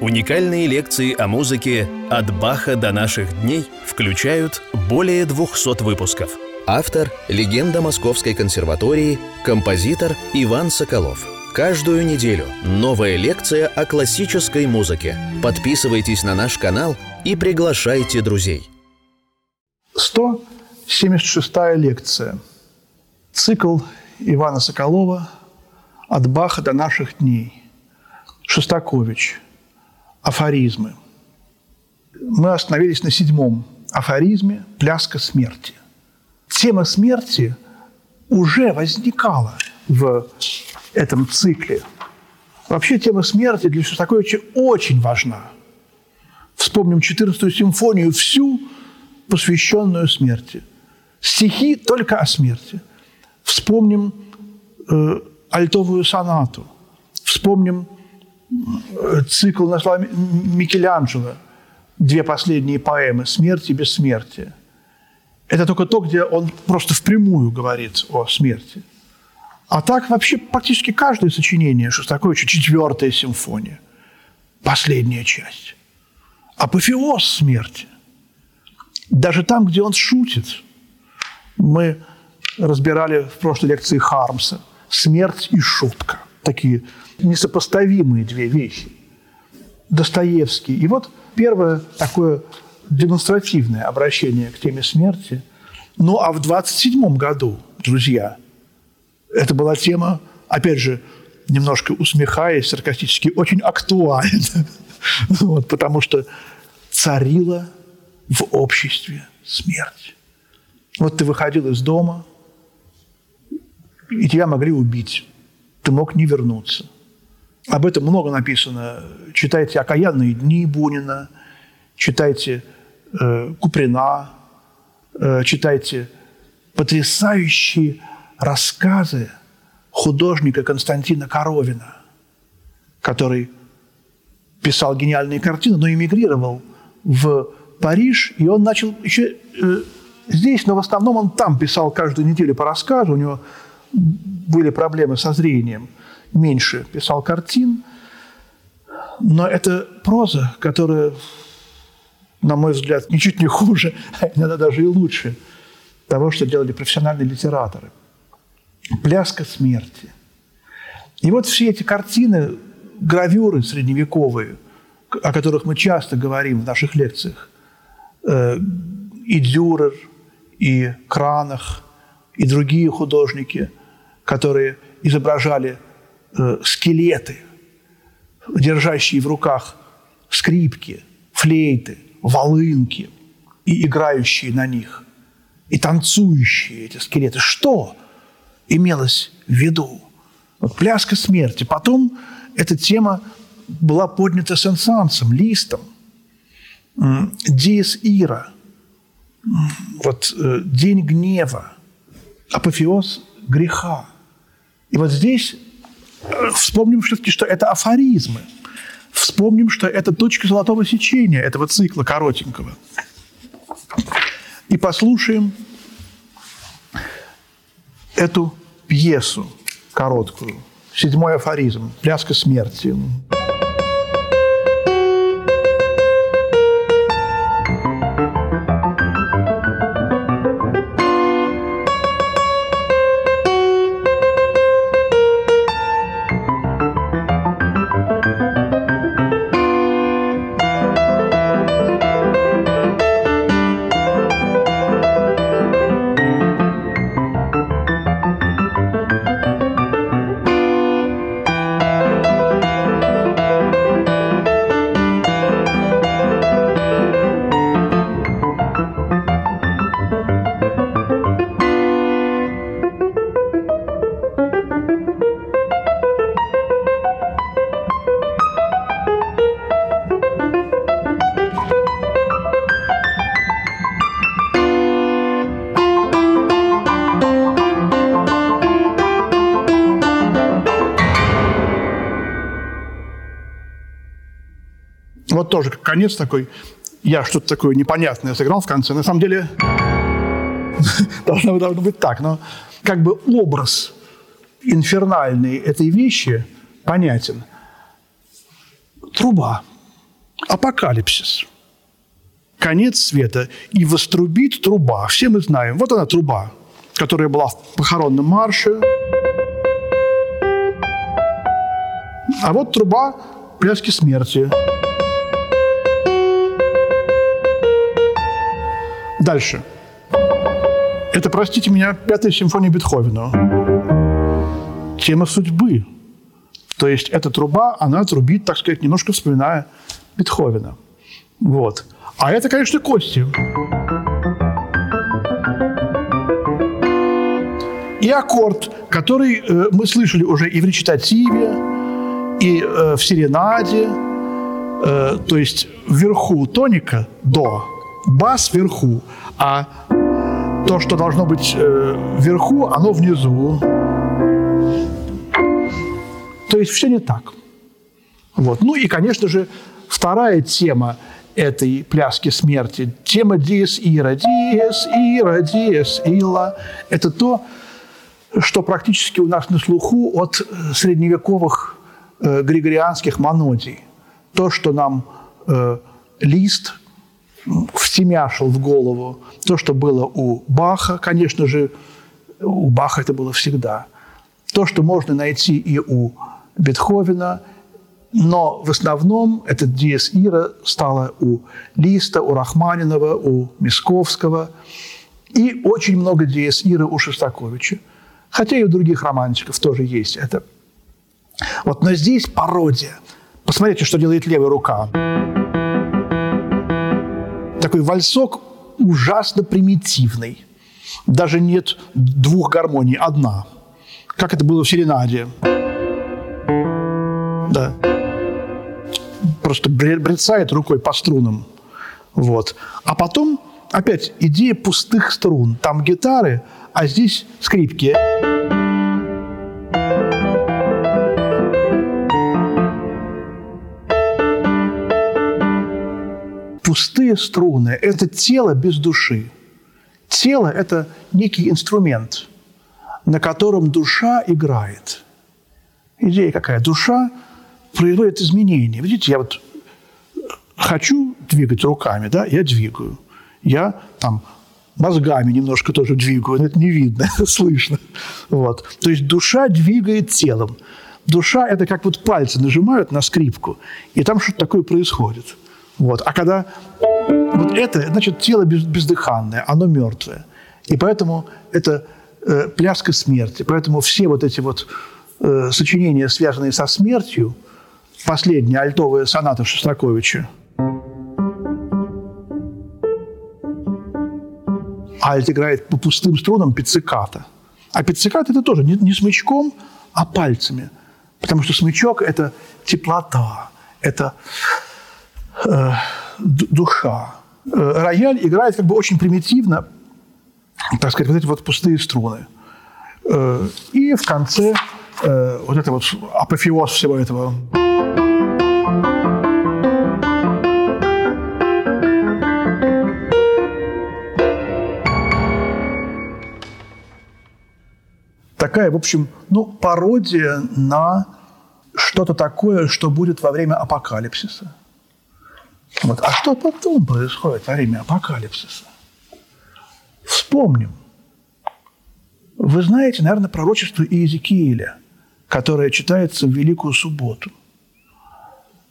Уникальные 0.00 0.66
лекции 0.66 1.14
о 1.14 1.28
музыке 1.28 1.86
«От 2.08 2.34
Баха 2.34 2.74
до 2.74 2.90
наших 2.90 3.38
дней» 3.42 3.68
включают 3.84 4.62
более 4.88 5.26
200 5.26 5.82
выпусков. 5.82 6.30
Автор– 6.66 7.12
легенда 7.28 7.82
Московской 7.82 8.32
консерватории, 8.32 9.18
композитор 9.44 10.16
Иван 10.32 10.70
Соколов. 10.70 11.26
Каждую 11.52 12.06
неделю 12.06 12.46
новая 12.64 13.16
лекция 13.16 13.66
о 13.68 13.84
классической 13.84 14.66
музыке. 14.66 15.18
Подписывайтесь 15.42 16.22
на 16.22 16.34
наш 16.34 16.56
канал 16.56 16.96
и 17.26 17.36
приглашайте 17.36 18.22
друзей. 18.22 18.70
176-я 19.94 21.74
лекция. 21.74 22.38
Цикл 23.32 23.80
Ивана 24.18 24.60
Соколова 24.60 25.28
«От 26.08 26.26
Баха 26.26 26.62
до 26.62 26.72
наших 26.72 27.18
дней». 27.18 27.62
Шостакович– 28.46 29.38
афоризмы. 30.22 30.94
Мы 32.20 32.52
остановились 32.52 33.02
на 33.02 33.10
седьмом 33.10 33.64
афоризме 33.92 34.64
«Пляска 34.78 35.18
смерти». 35.18 35.72
Тема 36.48 36.84
смерти 36.84 37.56
уже 38.28 38.72
возникала 38.72 39.56
в 39.88 40.28
этом 40.94 41.28
цикле. 41.28 41.82
Вообще 42.68 42.98
тема 42.98 43.22
смерти 43.22 43.68
для 43.68 43.82
Шостаковича 43.82 44.40
очень 44.54 45.00
важна. 45.00 45.50
Вспомним 46.54 46.98
14-ю 46.98 47.50
симфонию, 47.50 48.12
всю 48.12 48.60
посвященную 49.28 50.08
смерти. 50.08 50.62
Стихи 51.20 51.76
только 51.76 52.18
о 52.18 52.26
смерти. 52.26 52.80
Вспомним 53.42 54.12
э, 54.88 55.20
альтовую 55.50 56.04
сонату. 56.04 56.66
Вспомним 57.24 57.86
цикл 59.28 59.68
на 59.68 59.78
слова 59.78 59.98
Микеланджело, 59.98 61.36
две 61.98 62.22
последние 62.22 62.78
поэмы 62.78 63.26
«Смерть 63.26 63.70
и 63.70 63.72
бессмертие». 63.72 64.52
Это 65.48 65.66
только 65.66 65.86
то, 65.86 66.00
где 66.00 66.22
он 66.22 66.48
просто 66.66 66.94
впрямую 66.94 67.50
говорит 67.50 68.06
о 68.10 68.26
смерти. 68.26 68.82
А 69.68 69.82
так 69.82 70.08
вообще 70.10 70.38
практически 70.38 70.92
каждое 70.92 71.30
сочинение 71.30 71.90
Шостаковича– 71.90 72.46
четвертая 72.48 73.10
симфония, 73.10 73.80
последняя 74.62 75.24
часть. 75.24 75.76
Апофеоз 76.56 77.24
смерти. 77.24 77.86
Даже 79.10 79.42
там, 79.42 79.66
где 79.66 79.82
он 79.82 79.92
шутит, 79.92 80.62
мы 81.56 82.00
разбирали 82.58 83.22
в 83.22 83.38
прошлой 83.38 83.70
лекции 83.70 83.98
Хармса 83.98 84.60
«Смерть 84.88 85.48
и 85.50 85.60
шутка». 85.60 86.20
Такие 86.42 86.82
несопоставимые 87.18 88.24
две 88.24 88.46
вещи. 88.46 88.88
Достоевский. 89.88 90.76
И 90.76 90.86
вот 90.86 91.10
первое 91.34 91.80
такое 91.98 92.42
демонстративное 92.88 93.84
обращение 93.84 94.50
к 94.50 94.58
теме 94.58 94.82
смерти. 94.82 95.42
Ну, 95.96 96.18
а 96.18 96.32
в 96.32 96.40
27 96.40 97.16
году, 97.16 97.58
друзья, 97.78 98.36
это 99.32 99.54
была 99.54 99.76
тема, 99.76 100.20
опять 100.48 100.78
же, 100.78 101.00
немножко 101.48 101.92
усмехаясь 101.92 102.68
саркастически, 102.68 103.32
очень 103.36 103.60
актуальна. 103.60 104.66
Вот, 105.30 105.66
потому 105.66 106.02
что 106.02 106.26
царила 106.90 107.70
в 108.28 108.42
обществе 108.50 109.26
смерть. 109.42 110.14
Вот 110.98 111.16
ты 111.16 111.24
выходил 111.24 111.68
из 111.68 111.80
дома, 111.80 112.26
и 114.10 114.28
тебя 114.28 114.46
могли 114.46 114.72
убить. 114.72 115.26
Ты 115.82 115.92
мог 115.92 116.14
не 116.14 116.26
вернуться– 116.26 116.86
об 117.68 117.86
этом 117.86 118.04
много 118.04 118.30
написано. 118.30 119.02
Читайте 119.34 119.80
«Окаянные 119.80 120.34
дни» 120.34 120.66
Бунина, 120.66 121.28
читайте 121.94 122.62
э, 123.18 123.54
Куприна, 123.60 124.30
э, 125.18 125.42
читайте 125.44 126.08
потрясающие 126.74 128.00
рассказы 128.38 129.30
художника 129.90 130.62
Константина 130.62 131.28
Коровина, 131.28 131.96
который 133.00 133.50
писал 134.62 134.96
гениальные 134.96 135.40
картины, 135.40 135.76
но 135.76 135.88
эмигрировал 135.88 136.62
в 137.04 137.48
Париж, 137.80 138.32
и 138.38 138.48
он 138.48 138.62
начал 138.62 138.94
еще 139.02 139.36
э, 139.62 139.82
здесь, 140.28 140.66
но 140.66 140.74
в 140.74 140.78
основном 140.78 141.16
он 141.16 141.30
там 141.30 141.58
писал 141.58 141.90
каждую 141.90 142.26
неделю 142.26 142.54
по 142.54 142.64
рассказу, 142.64 143.12
у 143.12 143.16
него 143.16 143.40
были 143.92 144.70
проблемы 144.70 145.16
со 145.16 145.32
зрением– 145.32 145.88
меньше 146.32 146.86
писал 146.92 147.22
картин, 147.22 147.82
но 149.20 149.46
это 149.46 149.86
проза, 150.04 150.56
которая, 150.60 151.12
на 152.42 152.56
мой 152.56 152.72
взгляд, 152.72 153.10
ничуть 153.10 153.40
не 153.40 153.46
хуже, 153.46 153.94
а 154.20 154.26
иногда 154.34 154.56
даже 154.56 154.82
и 154.82 154.86
лучше 154.86 155.36
того, 156.08 156.30
что 156.30 156.46
делали 156.46 156.72
профессиональные 156.72 157.28
литераторы. 157.28 157.90
«Пляска 159.02 159.44
смерти». 159.44 160.12
И 161.20 161.30
вот 161.30 161.46
все 161.46 161.68
эти 161.68 161.82
картины, 161.82 162.56
гравюры 163.00 163.62
средневековые, 163.62 164.56
о 165.22 165.32
которых 165.32 165.64
мы 165.64 165.76
часто 165.76 166.16
говорим 166.16 166.62
в 166.62 166.66
наших 166.66 166.94
лекциях, 166.94 167.50
э, 168.26 168.56
и 169.26 169.38
Дюрер, 169.38 169.92
и 170.58 170.92
Кранах, 171.08 171.82
и 172.34 172.48
другие 172.48 172.90
художники, 172.90 173.70
которые 174.30 174.76
изображали 175.02 175.76
э, 176.38 176.58
скелеты, 176.62 177.38
держащие 178.48 179.20
в 179.20 179.26
руках 179.26 179.74
скрипки, 180.28 181.02
флейты, 181.32 181.98
волынки 182.22 183.10
и 183.64 183.84
играющие 183.84 184.52
на 184.52 184.68
них, 184.68 185.02
и 185.68 185.80
танцующие 185.80 186.84
эти 186.84 186.98
скелеты. 186.98 187.40
Что 187.40 187.96
имелось 188.68 189.32
в 189.48 189.52
виду? 189.52 190.00
Вот 190.60 190.76
пляска 190.76 191.16
смерти. 191.16 191.64
Потом 191.64 192.16
эта 192.54 192.76
тема 192.76 193.20
была 193.66 194.06
поднята 194.06 194.54
сенсансом, 194.54 195.32
листом. 195.32 195.80
Диес 197.48 197.98
Ира, 198.02 198.52
вот 200.04 200.32
э, 200.38 200.60
день 200.64 201.00
гнева, 201.00 201.72
апофеоз 202.52 203.24
греха. 203.48 204.09
И 204.90 204.96
вот 204.96 205.10
здесь 205.10 205.56
Вспомним 206.54 207.00
все-таки, 207.00 207.30
что 207.30 207.46
это 207.46 207.70
афоризмы. 207.70 208.40
Вспомним, 209.10 209.70
что 209.70 209.86
это 209.86 210.12
точка 210.12 210.46
золотого 210.46 210.84
сечения 210.84 211.40
этого 211.40 211.66
цикла 211.66 212.04
коротенького. 212.04 212.76
И 214.68 214.76
послушаем 214.76 215.52
эту 218.14 218.54
пьесу 218.86 219.50
короткую. 219.92 220.62
Седьмой 220.94 221.36
афоризм. 221.36 221.90
Пляска 222.02 222.34
смерти. 222.34 222.94
Конец 285.90 286.14
такой. 286.16 286.48
Я 287.02 287.24
что-то 287.24 287.48
такое 287.48 287.74
непонятное 287.74 288.34
сыграл 288.34 288.60
в 288.60 288.66
конце. 288.66 288.94
На 288.94 289.02
самом 289.02 289.20
деле 289.20 289.48
должно, 291.26 291.58
должно 291.58 291.82
быть 291.82 291.98
так. 291.98 292.20
Но 292.20 292.38
как 292.82 293.02
бы 293.02 293.18
образ 293.26 293.92
инфернальный 294.62 295.56
этой 295.56 295.90
вещи 295.90 296.44
понятен. 296.84 297.42
Труба. 299.14 299.62
апокалипсис, 300.48 301.44
конец 302.58 303.00
света, 303.00 303.48
и 303.72 303.84
вострубит 303.84 304.62
труба. 304.62 305.06
Все 305.08 305.28
мы 305.28 305.40
знаем, 305.40 305.78
вот 305.78 305.92
она 305.92 306.06
труба, 306.06 306.52
которая 306.94 307.28
была 307.28 307.48
в 307.48 307.74
похоронном 307.76 308.26
марше. 308.26 308.80
А 312.42 312.52
вот 312.52 312.72
труба 312.72 313.16
пляски 313.58 313.90
смерти. 313.90 314.50
Дальше. 319.30 319.62
Это, 321.12 321.30
простите 321.30 321.70
меня, 321.70 321.92
пятая 321.94 322.32
симфония 322.32 322.68
Бетховена. 322.68 323.30
Тема 324.98 325.24
судьбы. 325.24 325.86
То 326.76 326.88
есть 326.88 327.10
эта 327.10 327.30
труба, 327.30 327.76
она 327.78 328.02
трубит, 328.02 328.44
так 328.44 328.56
сказать, 328.56 328.82
немножко 328.82 329.12
вспоминая 329.12 329.66
Бетховена. 330.16 330.74
Вот. 331.38 331.84
А 332.18 332.32
это, 332.32 332.48
конечно, 332.48 332.80
кости. 332.80 333.24
И 338.00 338.10
аккорд, 338.10 338.88
который 338.88 339.44
э, 339.48 339.68
мы 339.70 339.86
слышали 339.86 340.24
уже 340.24 340.50
и 340.50 340.60
в 340.60 340.64
речитативе, 340.64 341.54
и 342.40 342.64
э, 342.64 342.96
в 342.96 343.04
серенаде, 343.04 343.86
э, 344.84 345.18
то 345.24 345.36
есть 345.36 345.68
вверху 345.86 346.48
тоника 346.48 347.06
до, 347.22 347.79
бас 348.06 348.52
вверху, 348.52 349.02
а 349.38 349.66
то, 350.66 350.78
что 350.80 350.96
должно 350.96 351.26
быть 351.26 351.54
э, 351.56 352.16
вверху, 352.18 352.66
оно 352.66 352.92
внизу. 352.92 353.58
То 356.50 356.58
есть 356.58 356.72
все 356.72 356.88
не 356.88 356.98
так. 356.98 357.32
Вот. 358.36 358.60
Ну 358.60 358.74
и, 358.74 358.86
конечно 358.86 359.28
же, 359.28 359.48
вторая 359.88 360.40
тема 360.42 360.96
этой 361.34 361.84
пляски 361.84 362.30
смерти, 362.30 362.92
тема 363.04 363.38
диес 363.38 363.78
ира, 363.82 364.14
диес 364.14 364.86
ира, 364.86 365.40
диес 365.42 366.02
ила, 366.04 366.56
это 366.90 367.10
то, 367.10 367.42
что 368.38 368.62
практически 368.62 369.20
у 369.20 369.26
нас 369.26 369.50
на 369.50 369.58
слуху 369.58 370.12
от 370.14 370.40
средневековых 370.74 371.76
э, 372.20 372.42
григорианских 372.42 373.18
монодий. 373.18 373.80
То, 374.34 374.50
что 374.50 374.72
нам 374.72 375.04
э, 375.46 375.78
лист 376.20 376.74
втемяшил 377.74 378.48
в 378.48 378.58
голову, 378.58 379.20
то, 379.44 379.56
что 379.56 379.74
было 379.74 380.04
у 380.04 380.44
Баха, 380.48 380.98
конечно 380.98 381.46
же, 381.46 381.70
у 382.40 382.70
Баха 382.70 383.00
это 383.00 383.12
было 383.12 383.32
всегда. 383.32 383.86
То, 384.52 384.66
что 384.66 384.82
можно 384.82 385.14
найти 385.14 385.56
и 385.58 385.78
у 385.78 386.12
Бетховена, 386.56 387.40
но 388.12 388.62
в 388.62 388.70
основном 388.70 389.44
этот 389.46 389.74
диез 389.74 390.10
ира 390.12 390.48
стало 390.64 391.14
у 391.20 391.38
Листа, 391.76 392.20
у 392.20 392.34
Рахманинова, 392.34 393.14
у 393.14 393.48
Мисковского 393.60 394.50
и 395.28 395.62
очень 395.64 395.96
много 395.96 396.26
диез 396.26 396.62
ира 396.64 396.86
у 396.86 396.98
Шостаковича. 396.98 397.78
Хотя 398.30 398.56
и 398.56 398.64
у 398.64 398.68
других 398.68 399.02
романтиков 399.02 399.58
тоже 399.58 399.84
есть 399.84 400.16
это. 400.16 400.42
Вот, 401.64 401.82
но 401.82 401.94
здесь 401.94 402.26
пародия. 402.26 402.98
Посмотрите, 403.44 403.84
что 403.84 403.98
делает 403.98 404.26
левая 404.26 404.48
рука. 404.48 404.88
Такой 407.70 407.82
вальсок 407.82 408.40
ужасно 408.78 409.44
примитивный. 409.44 410.44
Даже 411.06 411.38
нет 411.38 411.78
двух 411.94 412.50
гармоний, 412.50 412.96
одна. 412.96 413.46
Как 414.08 414.34
это 414.34 414.44
было 414.44 414.64
в 414.64 414.68
серенаде. 414.68 415.28
Да. 417.52 417.72
Просто 419.40 419.70
брецает 419.70 420.50
рукой 420.50 420.80
по 420.80 420.92
струнам. 420.92 421.46
Вот. 422.14 422.56
А 422.82 422.96
потом 422.96 423.38
опять 423.70 424.14
идея 424.18 424.56
пустых 424.56 425.12
струн. 425.12 425.56
Там 425.62 425.84
гитары, 425.84 426.42
а 426.72 426.88
здесь 426.88 427.24
скрипки. 427.38 427.94
Пустые 436.70 437.16
струны– 437.16 437.70
это 437.82 438.06
тело 438.06 438.54
без 438.54 438.76
души. 438.76 439.28
Тело– 440.08 440.46
это 440.56 440.86
некий 441.12 441.50
инструмент, 441.50 442.28
на 443.04 443.18
котором 443.18 443.72
душа 443.72 444.22
играет. 444.28 445.02
Идея 445.98 446.30
какая? 446.30 446.60
Душа 446.60 447.10
производит 447.74 448.20
изменения. 448.20 448.80
Видите, 448.80 449.10
я 449.10 449.18
вот 449.18 449.40
хочу 450.56 451.16
двигать 451.28 451.64
руками, 451.64 452.06
да, 452.06 452.24
я 452.24 452.44
двигаю. 452.44 453.00
Я 453.42 453.80
там 453.98 454.22
мозгами 454.76 455.32
немножко 455.32 455.72
тоже 455.72 455.96
двигаю, 455.96 456.38
но 456.38 456.46
это 456.46 456.56
не 456.56 456.70
видно, 456.70 457.08
слышно. 457.26 457.80
Вот. 458.28 458.64
То 458.80 458.90
есть 458.90 459.08
душа 459.08 459.48
двигает 459.48 460.10
телом. 460.10 460.56
Душа– 461.04 461.48
это 461.50 461.66
как 461.66 461.84
вот 461.84 462.04
пальцы 462.04 462.40
нажимают 462.40 462.92
на 462.92 463.00
скрипку, 463.00 463.58
и 463.94 464.04
там 464.04 464.20
что-то 464.20 464.38
такое 464.38 464.62
происходит. 464.62 465.34
Вот. 465.80 466.02
А 466.06 466.12
когда 466.12 466.44
вот 467.08 467.52
это, 467.58 467.88
значит, 467.88 468.20
тело 468.20 468.44
без, 468.44 468.62
бездыханное, 468.62 469.44
оно 469.48 469.66
мертвое. 469.66 470.24
И 470.66 470.76
поэтому 470.76 471.26
это 471.50 471.84
э, 472.22 472.48
пляска 472.48 472.92
смерти. 472.92 473.42
Поэтому 473.42 473.80
все 473.80 474.06
вот 474.06 474.22
эти 474.22 474.40
вот 474.40 474.68
э, 475.20 475.50
сочинения, 475.50 476.08
связанные 476.08 476.52
со 476.52 476.66
смертью, 476.66 477.34
последняя 478.06 478.60
альтовая 478.60 479.06
соната 479.06 479.44
Шостаковича– 479.44 480.28
альт 485.10 485.30
играет 485.30 485.68
по 485.68 485.76
пустым 485.76 486.16
струнам 486.16 486.52
пицциката. 486.52 487.24
А 487.72 487.82
пиццикат– 487.82 488.30
это 488.30 488.42
тоже 488.42 488.64
не, 488.64 488.76
не 488.76 488.92
смычком, 488.92 489.52
а 489.92 490.04
пальцами. 490.04 490.70
Потому 491.20 491.42
что 491.42 491.52
смычок– 491.52 492.02
это 492.10 492.32
теплота, 492.64 493.50
это 493.80 494.14
э, 495.44 495.72
душа. 496.18 497.14
Э, 497.46 497.82
рояль 497.82 498.18
играет 498.22 498.56
как 498.56 498.66
бы 498.66 498.74
очень 498.74 498.98
примитивно, 498.98 499.66
так 500.80 500.92
сказать, 500.92 501.08
вот 501.08 501.16
эти 501.16 501.26
вот 501.26 501.44
пустые 501.44 501.78
струны. 501.78 502.26
Э, 503.04 503.48
и 503.72 503.94
в 503.94 504.02
конце 504.04 504.54
вот 505.02 505.56
это 505.56 505.70
вот 505.72 505.82
апофеоз 506.12 506.72
всего 506.72 506.98
этого– 506.98 507.32
такая, 518.50 518.70
в 518.70 518.76
общем, 518.76 519.08
ну, 519.30 519.44
пародия 519.44 520.42
на 520.56 521.06
что-то 521.74 522.14
такое, 522.14 522.66
что 522.66 522.90
будет 522.90 523.22
во 523.22 523.30
время 523.30 523.54
апокалипсиса. 523.54 524.52
Вот. 525.82 526.00
А 526.00 526.12
что 526.12 526.34
потом 526.34 526.84
происходит 526.84 527.46
во 527.46 527.54
время 527.54 527.80
апокалипсиса? 527.80 528.64
Вспомним. 530.04 530.72
Вы 532.36 532.62
знаете, 532.62 533.02
наверное, 533.02 533.28
пророчество 533.28 533.82
Иезекииля, 533.82 534.78
которое 535.28 535.70
читается 535.70 536.26
в 536.26 536.30
Великую 536.30 536.72
Субботу 536.72 537.30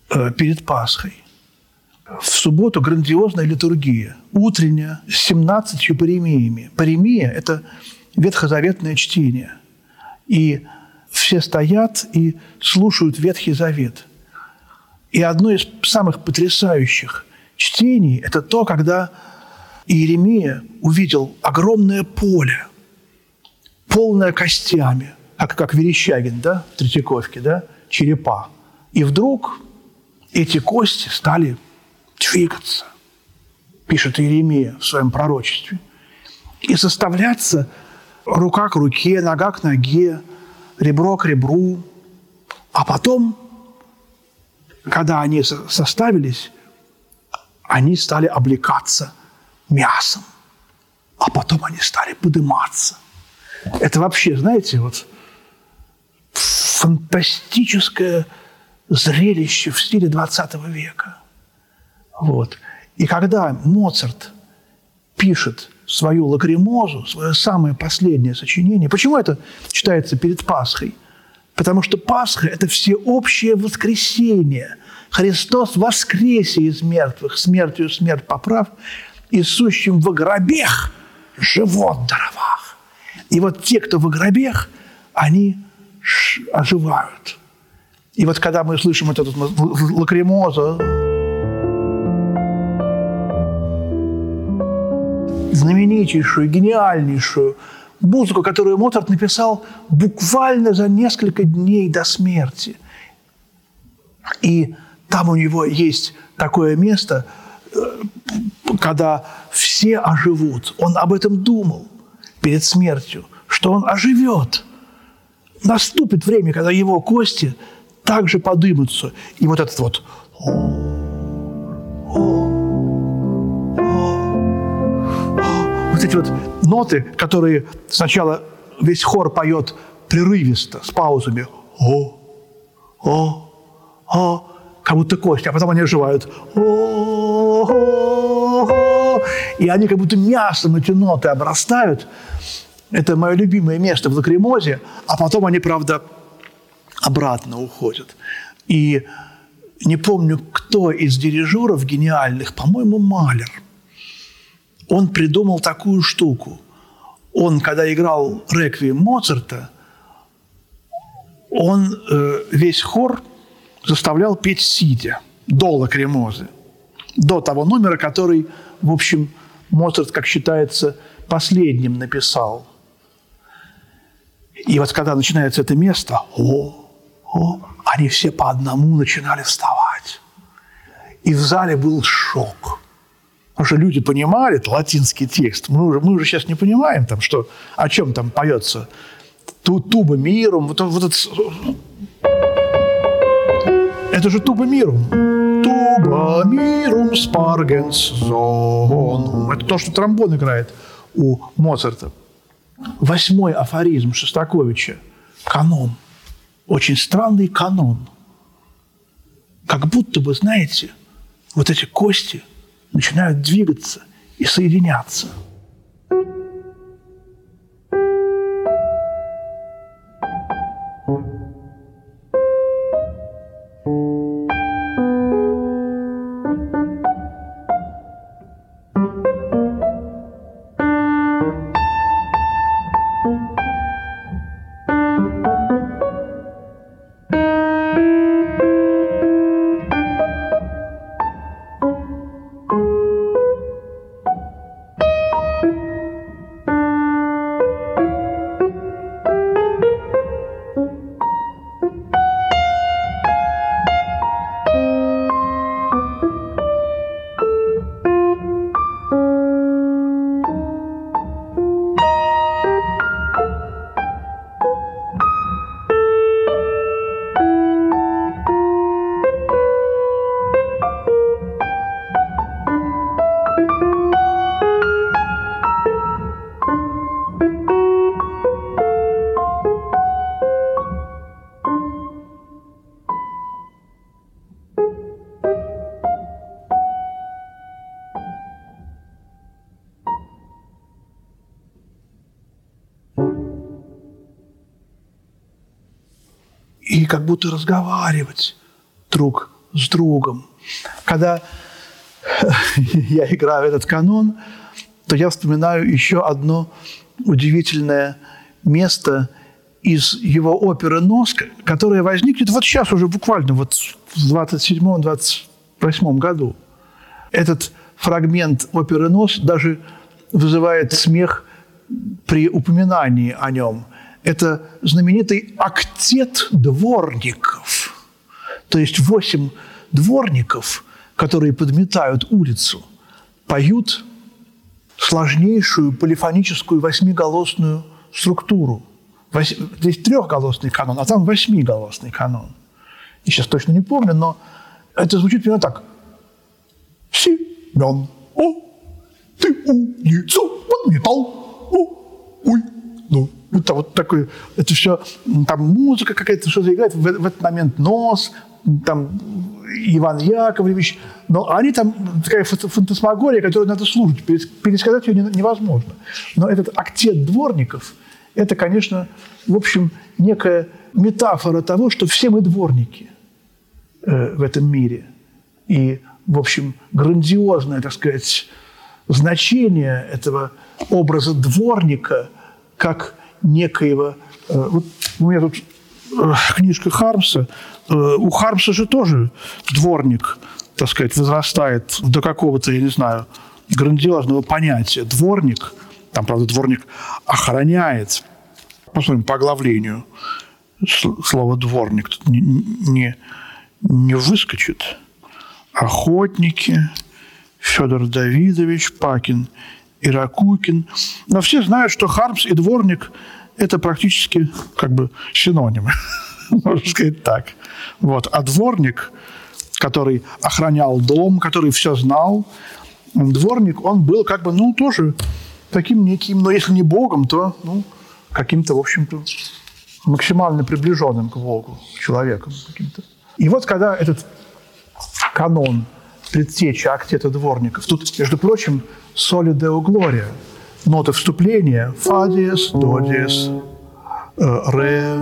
э, 0.10 0.32
перед 0.32 0.66
Пасхой. 0.66 1.14
В 2.20 2.26
субботу 2.26 2.82
грандиозная 2.82 3.46
литургия, 3.46 4.18
утренняя, 4.32 5.02
с 5.08 5.16
17 5.28 5.98
паремиями. 5.98 6.72
Паремия– 6.76 7.30
это 7.32 7.62
ветхозаветное 8.16 8.96
чтение. 8.96 9.54
И 10.28 10.66
все 11.12 11.40
стоят 11.40 12.08
и 12.14 12.38
слушают 12.60 13.20
Ветхий 13.20 13.54
Завет. 13.54 14.06
И 15.12 15.22
одно 15.22 15.52
из 15.52 15.68
самых 15.84 16.24
потрясающих 16.24 17.26
чтений– 17.56 18.18
это 18.26 18.42
то, 18.42 18.66
когда 18.66 19.12
Иеремия 19.86 20.64
увидел 20.82 21.36
огромное 21.42 22.04
поле, 22.04 22.68
полное 23.88 24.32
костями, 24.32 25.16
как, 25.38 25.56
как 25.56 25.74
Верещагин, 25.74 26.42
да, 26.42 26.64
в 26.74 26.78
Третьяковке, 26.78 27.42
да, 27.42 27.64
черепа. 27.90 28.50
И 28.92 29.04
вдруг 29.04 29.60
эти 30.32 30.60
кости 30.60 31.10
стали 31.10 31.58
двигаться, 32.20 32.86
пишет 33.88 34.20
Иеремия 34.20 34.76
в 34.80 34.86
своем 34.86 35.10
пророчестве, 35.10 35.80
и 36.62 36.76
составляться 36.76 37.68
рука 38.26 38.70
к 38.70 38.76
руке, 38.76 39.22
нога 39.22 39.52
к 39.52 39.64
ноге, 39.64 40.22
ребро 40.78 41.18
к 41.18 41.26
ребру. 41.26 41.82
А 42.72 42.86
потом, 42.86 43.36
когда 44.84 45.22
они 45.22 45.44
составились, 45.44 46.52
они 47.64 47.96
стали 47.96 48.26
облекаться 48.26 49.14
мясом. 49.70 50.24
А 51.18 51.30
потом 51.30 51.64
они 51.66 51.78
стали 51.78 52.14
подниматься. 52.14 52.96
Это 53.80 54.00
вообще, 54.00 54.38
знаете, 54.38 54.80
вот 54.80 55.06
фантастическое 56.34 58.26
зрелище 58.88 59.72
в 59.72 59.82
стиле 59.82 60.08
20 60.08 60.56
века. 60.68 61.18
Вот. 62.20 62.58
И 62.96 63.06
когда 63.06 63.54
Моцарт 63.66 64.32
пишет 65.18 65.70
свою 65.86 66.28
лакримозу, 66.28 67.06
свое 67.06 67.34
самое 67.34 67.76
последнее 67.76 68.36
сочинение, 68.36 68.90
почему 68.90 69.18
это 69.18 69.38
читается 69.72 70.18
перед 70.18 70.46
Пасхой? 70.46 70.96
Потому 71.60 71.82
что 71.82 71.98
Пасха– 71.98 72.48
это 72.54 72.68
всеобщее 72.68 73.58
воскресение. 73.58 74.78
Христос 75.10 75.76
воскресе 75.76 76.62
из 76.62 76.82
мертвых, 76.82 77.38
смертью 77.38 77.90
смерть 77.90 78.26
поправ, 78.26 78.70
и 79.30 79.44
сущим 79.44 80.00
в 80.00 80.14
гробех 80.14 80.94
живот 81.38 82.08
даровах. 82.08 82.78
И 83.30 83.42
вот 83.42 83.62
те, 83.62 83.82
кто 83.82 84.00
в 84.00 84.08
гробех, 84.08 84.70
они 85.14 85.58
оживают. 86.54 87.38
И 88.14 88.26
вот 88.26 88.40
когда 88.40 88.64
мы 88.64 88.78
слышим 88.78 89.08
вот 89.08 89.20
эту 89.20 89.34
лакримозу, 90.00 90.78
знаменитейшую, 95.52 96.50
гениальнейшую 96.50 97.58
музыку, 98.02 98.44
которую 98.44 98.78
Моцарт 98.78 99.10
написал 99.10 99.66
буквально 99.90 100.74
за 100.74 100.88
несколько 100.88 101.44
дней 101.44 101.90
до 101.90 102.04
смерти. 102.04 102.78
И 104.42 104.76
там 105.08 105.30
у 105.30 105.36
него 105.36 105.66
есть 105.66 106.14
такое 106.38 106.76
место, 106.76 107.26
э, 107.74 107.80
когда 108.80 109.26
все 109.52 110.00
оживут. 110.00 110.76
Он 110.78 110.98
об 110.98 111.14
этом 111.14 111.44
думал 111.44 111.88
перед 112.42 112.64
смертью, 112.64 113.26
что 113.48 113.72
он 113.72 113.88
оживет. 113.88 114.64
Наступит 115.64 116.26
время, 116.26 116.54
когда 116.54 116.72
его 116.72 117.02
кости 117.02 117.56
также 118.04 118.40
подымутся. 118.40 119.12
И 119.40 119.48
вот 119.48 119.60
этот 119.60 119.78
вот 119.80 120.04
вот 126.00 126.06
эти 126.06 126.16
вот 126.16 126.32
ноты, 126.64 127.02
которые 127.18 127.66
сначала 127.90 128.42
весь 128.82 129.04
хор 129.04 129.34
поет 129.34 129.76
прерывисто, 130.08 130.80
с 130.84 130.92
паузами. 130.92 131.46
О, 131.78 132.18
о, 133.02 133.52
о, 134.08 134.48
как 134.84 134.98
будто 134.98 135.18
кости, 135.18 135.50
а 135.50 135.52
потом 135.52 135.70
они 135.72 135.82
оживают. 135.82 136.30
О, 136.56 137.66
о, 137.70 138.68
о, 138.70 139.20
и 139.60 139.68
они 139.68 139.88
как 139.88 139.98
будто 139.98 140.16
мясом 140.16 140.78
эти 140.78 140.92
ноты 140.92 141.28
обрастают. 141.28 142.08
Это 142.92 143.16
мое 143.16 143.36
любимое 143.36 143.78
место 143.78 144.10
в 144.10 144.14
лакримозе, 144.14 144.80
а 145.06 145.18
потом 145.18 145.46
они, 145.46 145.60
правда, 145.60 146.02
обратно 147.02 147.62
уходят. 147.62 148.16
И 148.68 149.06
не 149.86 149.98
помню, 149.98 150.40
кто 150.52 150.92
из 150.92 151.18
дирижеров 151.18 151.86
гениальных, 151.86 152.54
по-моему, 152.54 153.00
Малер– 153.00 153.52
он 154.90 155.08
придумал 155.10 155.60
такую 155.60 156.02
штуку. 156.02 156.60
Он, 157.34 157.60
когда 157.60 157.92
играл 157.94 158.44
реквием 158.50 158.98
Моцарта, 158.98 159.70
он 161.52 161.94
э, 161.94 162.44
весь 162.52 162.82
хор 162.82 163.22
заставлял 163.86 164.36
петь 164.36 164.62
сидя, 164.62 165.22
до 165.48 165.72
лакримозы, 165.72 166.48
до 167.16 167.42
того 167.42 167.66
номера, 167.66 167.98
который, 167.98 168.48
в 168.82 168.92
общем, 168.92 169.30
Моцарт, 169.70 170.12
как 170.12 170.26
считается, 170.26 170.96
последним 171.28 172.00
написал. 172.00 172.68
И 174.68 174.80
вот 174.80 174.92
когда 174.92 175.16
начинается 175.16 175.62
это 175.62 175.76
место, 175.76 176.20
о, 176.36 176.90
о, 177.26 177.60
они 177.86 178.10
все 178.10 178.32
по 178.32 178.50
одному 178.50 178.98
начинали 178.98 179.44
вставать. 179.44 180.20
И 181.24 181.34
в 181.34 181.40
зале 181.40 181.78
был 181.78 182.02
шок– 182.02 182.79
Потому 183.60 183.68
что 183.68 183.76
люди 183.76 184.00
понимали 184.00 184.56
это 184.56 184.72
латинский 184.72 185.28
текст. 185.28 185.68
Мы 185.68 185.86
уже, 185.86 186.00
мы 186.00 186.14
уже 186.14 186.24
сейчас 186.24 186.48
не 186.48 186.56
понимаем, 186.56 187.06
там, 187.06 187.20
что, 187.20 187.50
о 187.76 187.90
чем 187.90 188.14
там 188.14 188.30
поется. 188.30 188.88
Ту, 189.64 189.82
туба 189.82 190.16
мирум. 190.16 190.68
Вот, 190.68 190.80
вот 190.80 191.04
это, 191.04 191.18
это 194.14 194.30
же 194.30 194.40
туба 194.40 194.66
мирум. 194.66 195.04
Туба 195.62 196.44
мирум 196.46 197.14
спаргенс 197.14 198.12
зонум. 198.12 199.52
Это 199.52 199.66
то, 199.66 199.78
что 199.78 199.92
тромбон 199.92 200.38
играет 200.38 200.74
у 201.14 201.40
Моцарта. 201.58 202.14
Восьмой 203.02 203.52
афоризм 203.52 204.14
Шостаковича. 204.14 204.96
Канон. 205.44 205.96
Очень 206.66 206.96
странный 206.96 207.50
канон. 207.50 208.08
Как 209.68 209.88
будто 209.88 210.22
бы, 210.22 210.34
знаете, 210.34 210.92
вот 211.56 211.70
эти 211.70 211.84
кости– 211.84 212.42
начинают 212.94 213.42
двигаться 213.42 214.04
и 214.38 214.46
соединяться– 214.46 215.28
будто 297.40 297.52
разговаривать 297.56 298.56
друг 299.12 299.50
с 299.74 299.88
другом. 299.90 300.46
Когда 301.06 301.42
я 302.76 303.26
играю 303.34 303.70
этот 303.70 303.86
канон, 303.86 304.36
то 305.08 305.16
я 305.16 305.30
вспоминаю 305.30 305.90
еще 305.90 306.22
одно 306.26 306.70
удивительное 307.26 308.18
место 308.64 309.30
из 309.82 310.16
его 310.16 310.60
оперы 310.60 311.00
«Нос», 311.00 311.34
которая 311.64 312.04
возникнет 312.04 312.50
вот 312.50 312.66
сейчас 312.66 312.92
уже 312.92 313.08
буквально 313.08 313.54
вот 313.54 313.74
в 313.74 314.34
27-28 314.34 316.18
году. 316.18 316.56
Этот 317.32 317.72
фрагмент 317.96 318.68
оперы 318.74 319.10
«Нос» 319.10 319.40
даже 319.40 319.80
вызывает 320.34 320.92
смех 320.92 321.46
при 322.26 322.50
упоминании 322.50 323.36
о 323.40 323.52
нем– 323.52 323.86
это 324.24 324.70
знаменитый 324.82 325.54
актет 325.58 326.48
дворников. 326.52 327.96
То 328.68 328.80
есть 328.80 329.00
восемь 329.00 329.50
дворников, 329.92 330.84
которые 331.16 331.54
подметают 331.54 332.28
улицу, 332.32 332.86
поют 333.48 334.06
сложнейшую 334.98 335.94
полифоническую 335.94 336.82
восьмиголосную 336.82 337.86
структуру. 338.14 338.84
Здесь 339.34 339.98
трехголосный 339.98 340.70
канон, 340.70 341.00
а 341.00 341.06
там 341.06 341.26
восьмиголосный 341.26 342.12
канон. 342.12 342.56
Я 343.26 343.32
сейчас 343.32 343.48
точно 343.48 343.72
не 343.72 343.82
помню, 343.82 344.14
но 344.14 344.38
это 344.96 345.18
звучит 345.20 345.44
примерно 345.44 345.62
так. 345.62 345.84
Семен, 347.12 348.08
о, 348.36 348.54
ты 349.40 349.54
улицу 349.66 350.66
подметал, 350.70 351.70
о, 351.72 352.42
ой, 352.44 352.62
ну, 353.10 353.30
вот, 353.52 353.70
вот 353.70 353.94
такой, 353.94 354.30
это 354.58 354.74
все, 354.74 355.02
там 355.48 355.62
музыка 355.62 356.14
какая-то, 356.14 356.50
что-то 356.50 356.74
играет, 356.74 356.94
в, 356.94 357.02
в 357.02 357.26
этот 357.26 357.42
момент 357.42 357.80
нос, 357.80 358.32
там 358.86 359.20
Иван 359.88 360.18
Яковлевич. 360.18 361.00
Но 361.28 361.50
они 361.50 361.72
там 361.72 361.94
такая 362.24 362.44
фантасмагория, 362.44 363.42
которую 363.42 363.68
надо 363.68 363.86
слушать. 363.86 364.24
Пересказать 364.24 365.08
ее 365.08 365.16
невозможно. 365.16 365.94
Но 366.36 366.50
этот 366.50 366.70
актет 366.76 367.26
дворников– 367.26 367.94
это, 368.36 368.56
конечно, 368.56 369.08
в 369.48 369.56
общем, 369.56 369.92
некая 370.18 370.68
метафора 370.94 371.62
того, 371.62 371.90
что 371.90 372.06
все 372.06 372.30
мы 372.30 372.42
дворники 372.42 373.10
э, 374.02 374.36
в 374.36 374.42
этом 374.42 374.66
мире. 374.72 375.06
И, 375.68 376.02
в 376.26 376.40
общем, 376.40 376.74
грандиозное, 376.92 377.82
так 377.82 377.94
сказать, 377.94 378.48
значение 379.08 380.08
этого 380.12 380.52
образа 380.90 381.34
дворника 381.34 382.30
как 382.78 383.16
некоего... 383.44 384.16
Э, 384.50 384.68
вот 384.70 384.86
у 385.20 385.30
меня 385.30 385.42
тут 385.42 385.56
э, 385.58 386.34
книжка 386.56 386.90
Хармса. 386.90 387.48
Э, 387.90 387.94
у 387.94 388.30
Хармса 388.30 388.74
же 388.74 388.86
тоже 388.86 389.32
дворник, 389.74 390.38
так 390.76 390.90
сказать, 390.90 391.16
возрастает 391.18 391.98
до 392.02 392.22
какого-то, 392.22 392.72
я 392.72 392.82
не 392.82 392.90
знаю, 392.90 393.26
грандиозного 393.70 394.42
понятия. 394.42 395.04
Дворник, 395.04 395.74
там, 396.12 396.26
правда, 396.26 396.46
дворник 396.46 396.86
охраняет. 397.26 398.24
Посмотрим 398.94 399.24
по 399.24 399.36
оглавлению. 399.36 400.06
Слово 400.88 401.58
«дворник» 401.58 402.08
тут 402.08 402.30
не, 402.30 402.40
не, 402.40 403.16
не 403.82 404.16
выскочит. 404.16 404.98
Охотники, 405.74 406.90
Федор 407.60 408.08
Давидович, 408.08 408.94
Пакин, 408.94 409.50
Иракукин. 410.02 410.88
Но 411.28 411.42
все 411.42 411.62
знают, 411.62 411.92
что 411.92 412.08
Хармс 412.08 412.46
и 412.46 412.54
дворник– 412.54 413.12
это 413.58 413.80
практически 413.80 414.50
как 414.76 414.92
бы 414.92 415.10
синонимы. 415.34 415.92
Можно 416.50 416.90
сказать 416.90 417.24
так. 417.24 417.48
Вот. 418.00 418.28
А 418.32 418.42
дворник, 418.42 419.12
который 419.80 420.24
охранял 420.42 421.00
дом, 421.00 421.40
который 421.40 421.72
все 421.72 421.96
знал, 421.96 422.46
дворник, 423.14 423.84
он 423.84 424.04
был 424.04 424.24
как 424.24 424.44
бы, 424.44 424.54
ну, 424.54 424.74
тоже 424.74 425.14
таким 425.72 426.06
неким, 426.06 426.40
но 426.40 426.52
если 426.52 426.72
не 426.74 426.84
богом, 426.84 427.26
то, 427.26 427.56
ну, 427.64 427.84
каким-то, 428.32 428.76
в 428.76 428.80
общем-то, 428.80 429.24
максимально 430.06 430.64
приближенным 430.64 431.30
к 431.30 431.38
Богу, 431.38 431.80
человеком 432.00 432.54
каким-то. 432.68 433.04
И 433.38 433.50
вот 433.50 433.66
когда 433.66 433.96
этот 433.96 434.26
канон 435.34 435.86
предтеча 436.32 436.94
актета 436.94 437.30
дворников, 437.30 437.86
тут, 437.86 438.18
между 438.20 438.38
прочим, 438.38 438.84
соли 439.14 439.54
део 439.54 439.82
глория, 439.82 440.28
ноты 440.86 441.12
вступления, 441.12 441.94
фа 441.98 442.28
диез, 442.28 442.72
до 442.72 443.00
диез, 443.00 443.50
ре, 444.38 445.16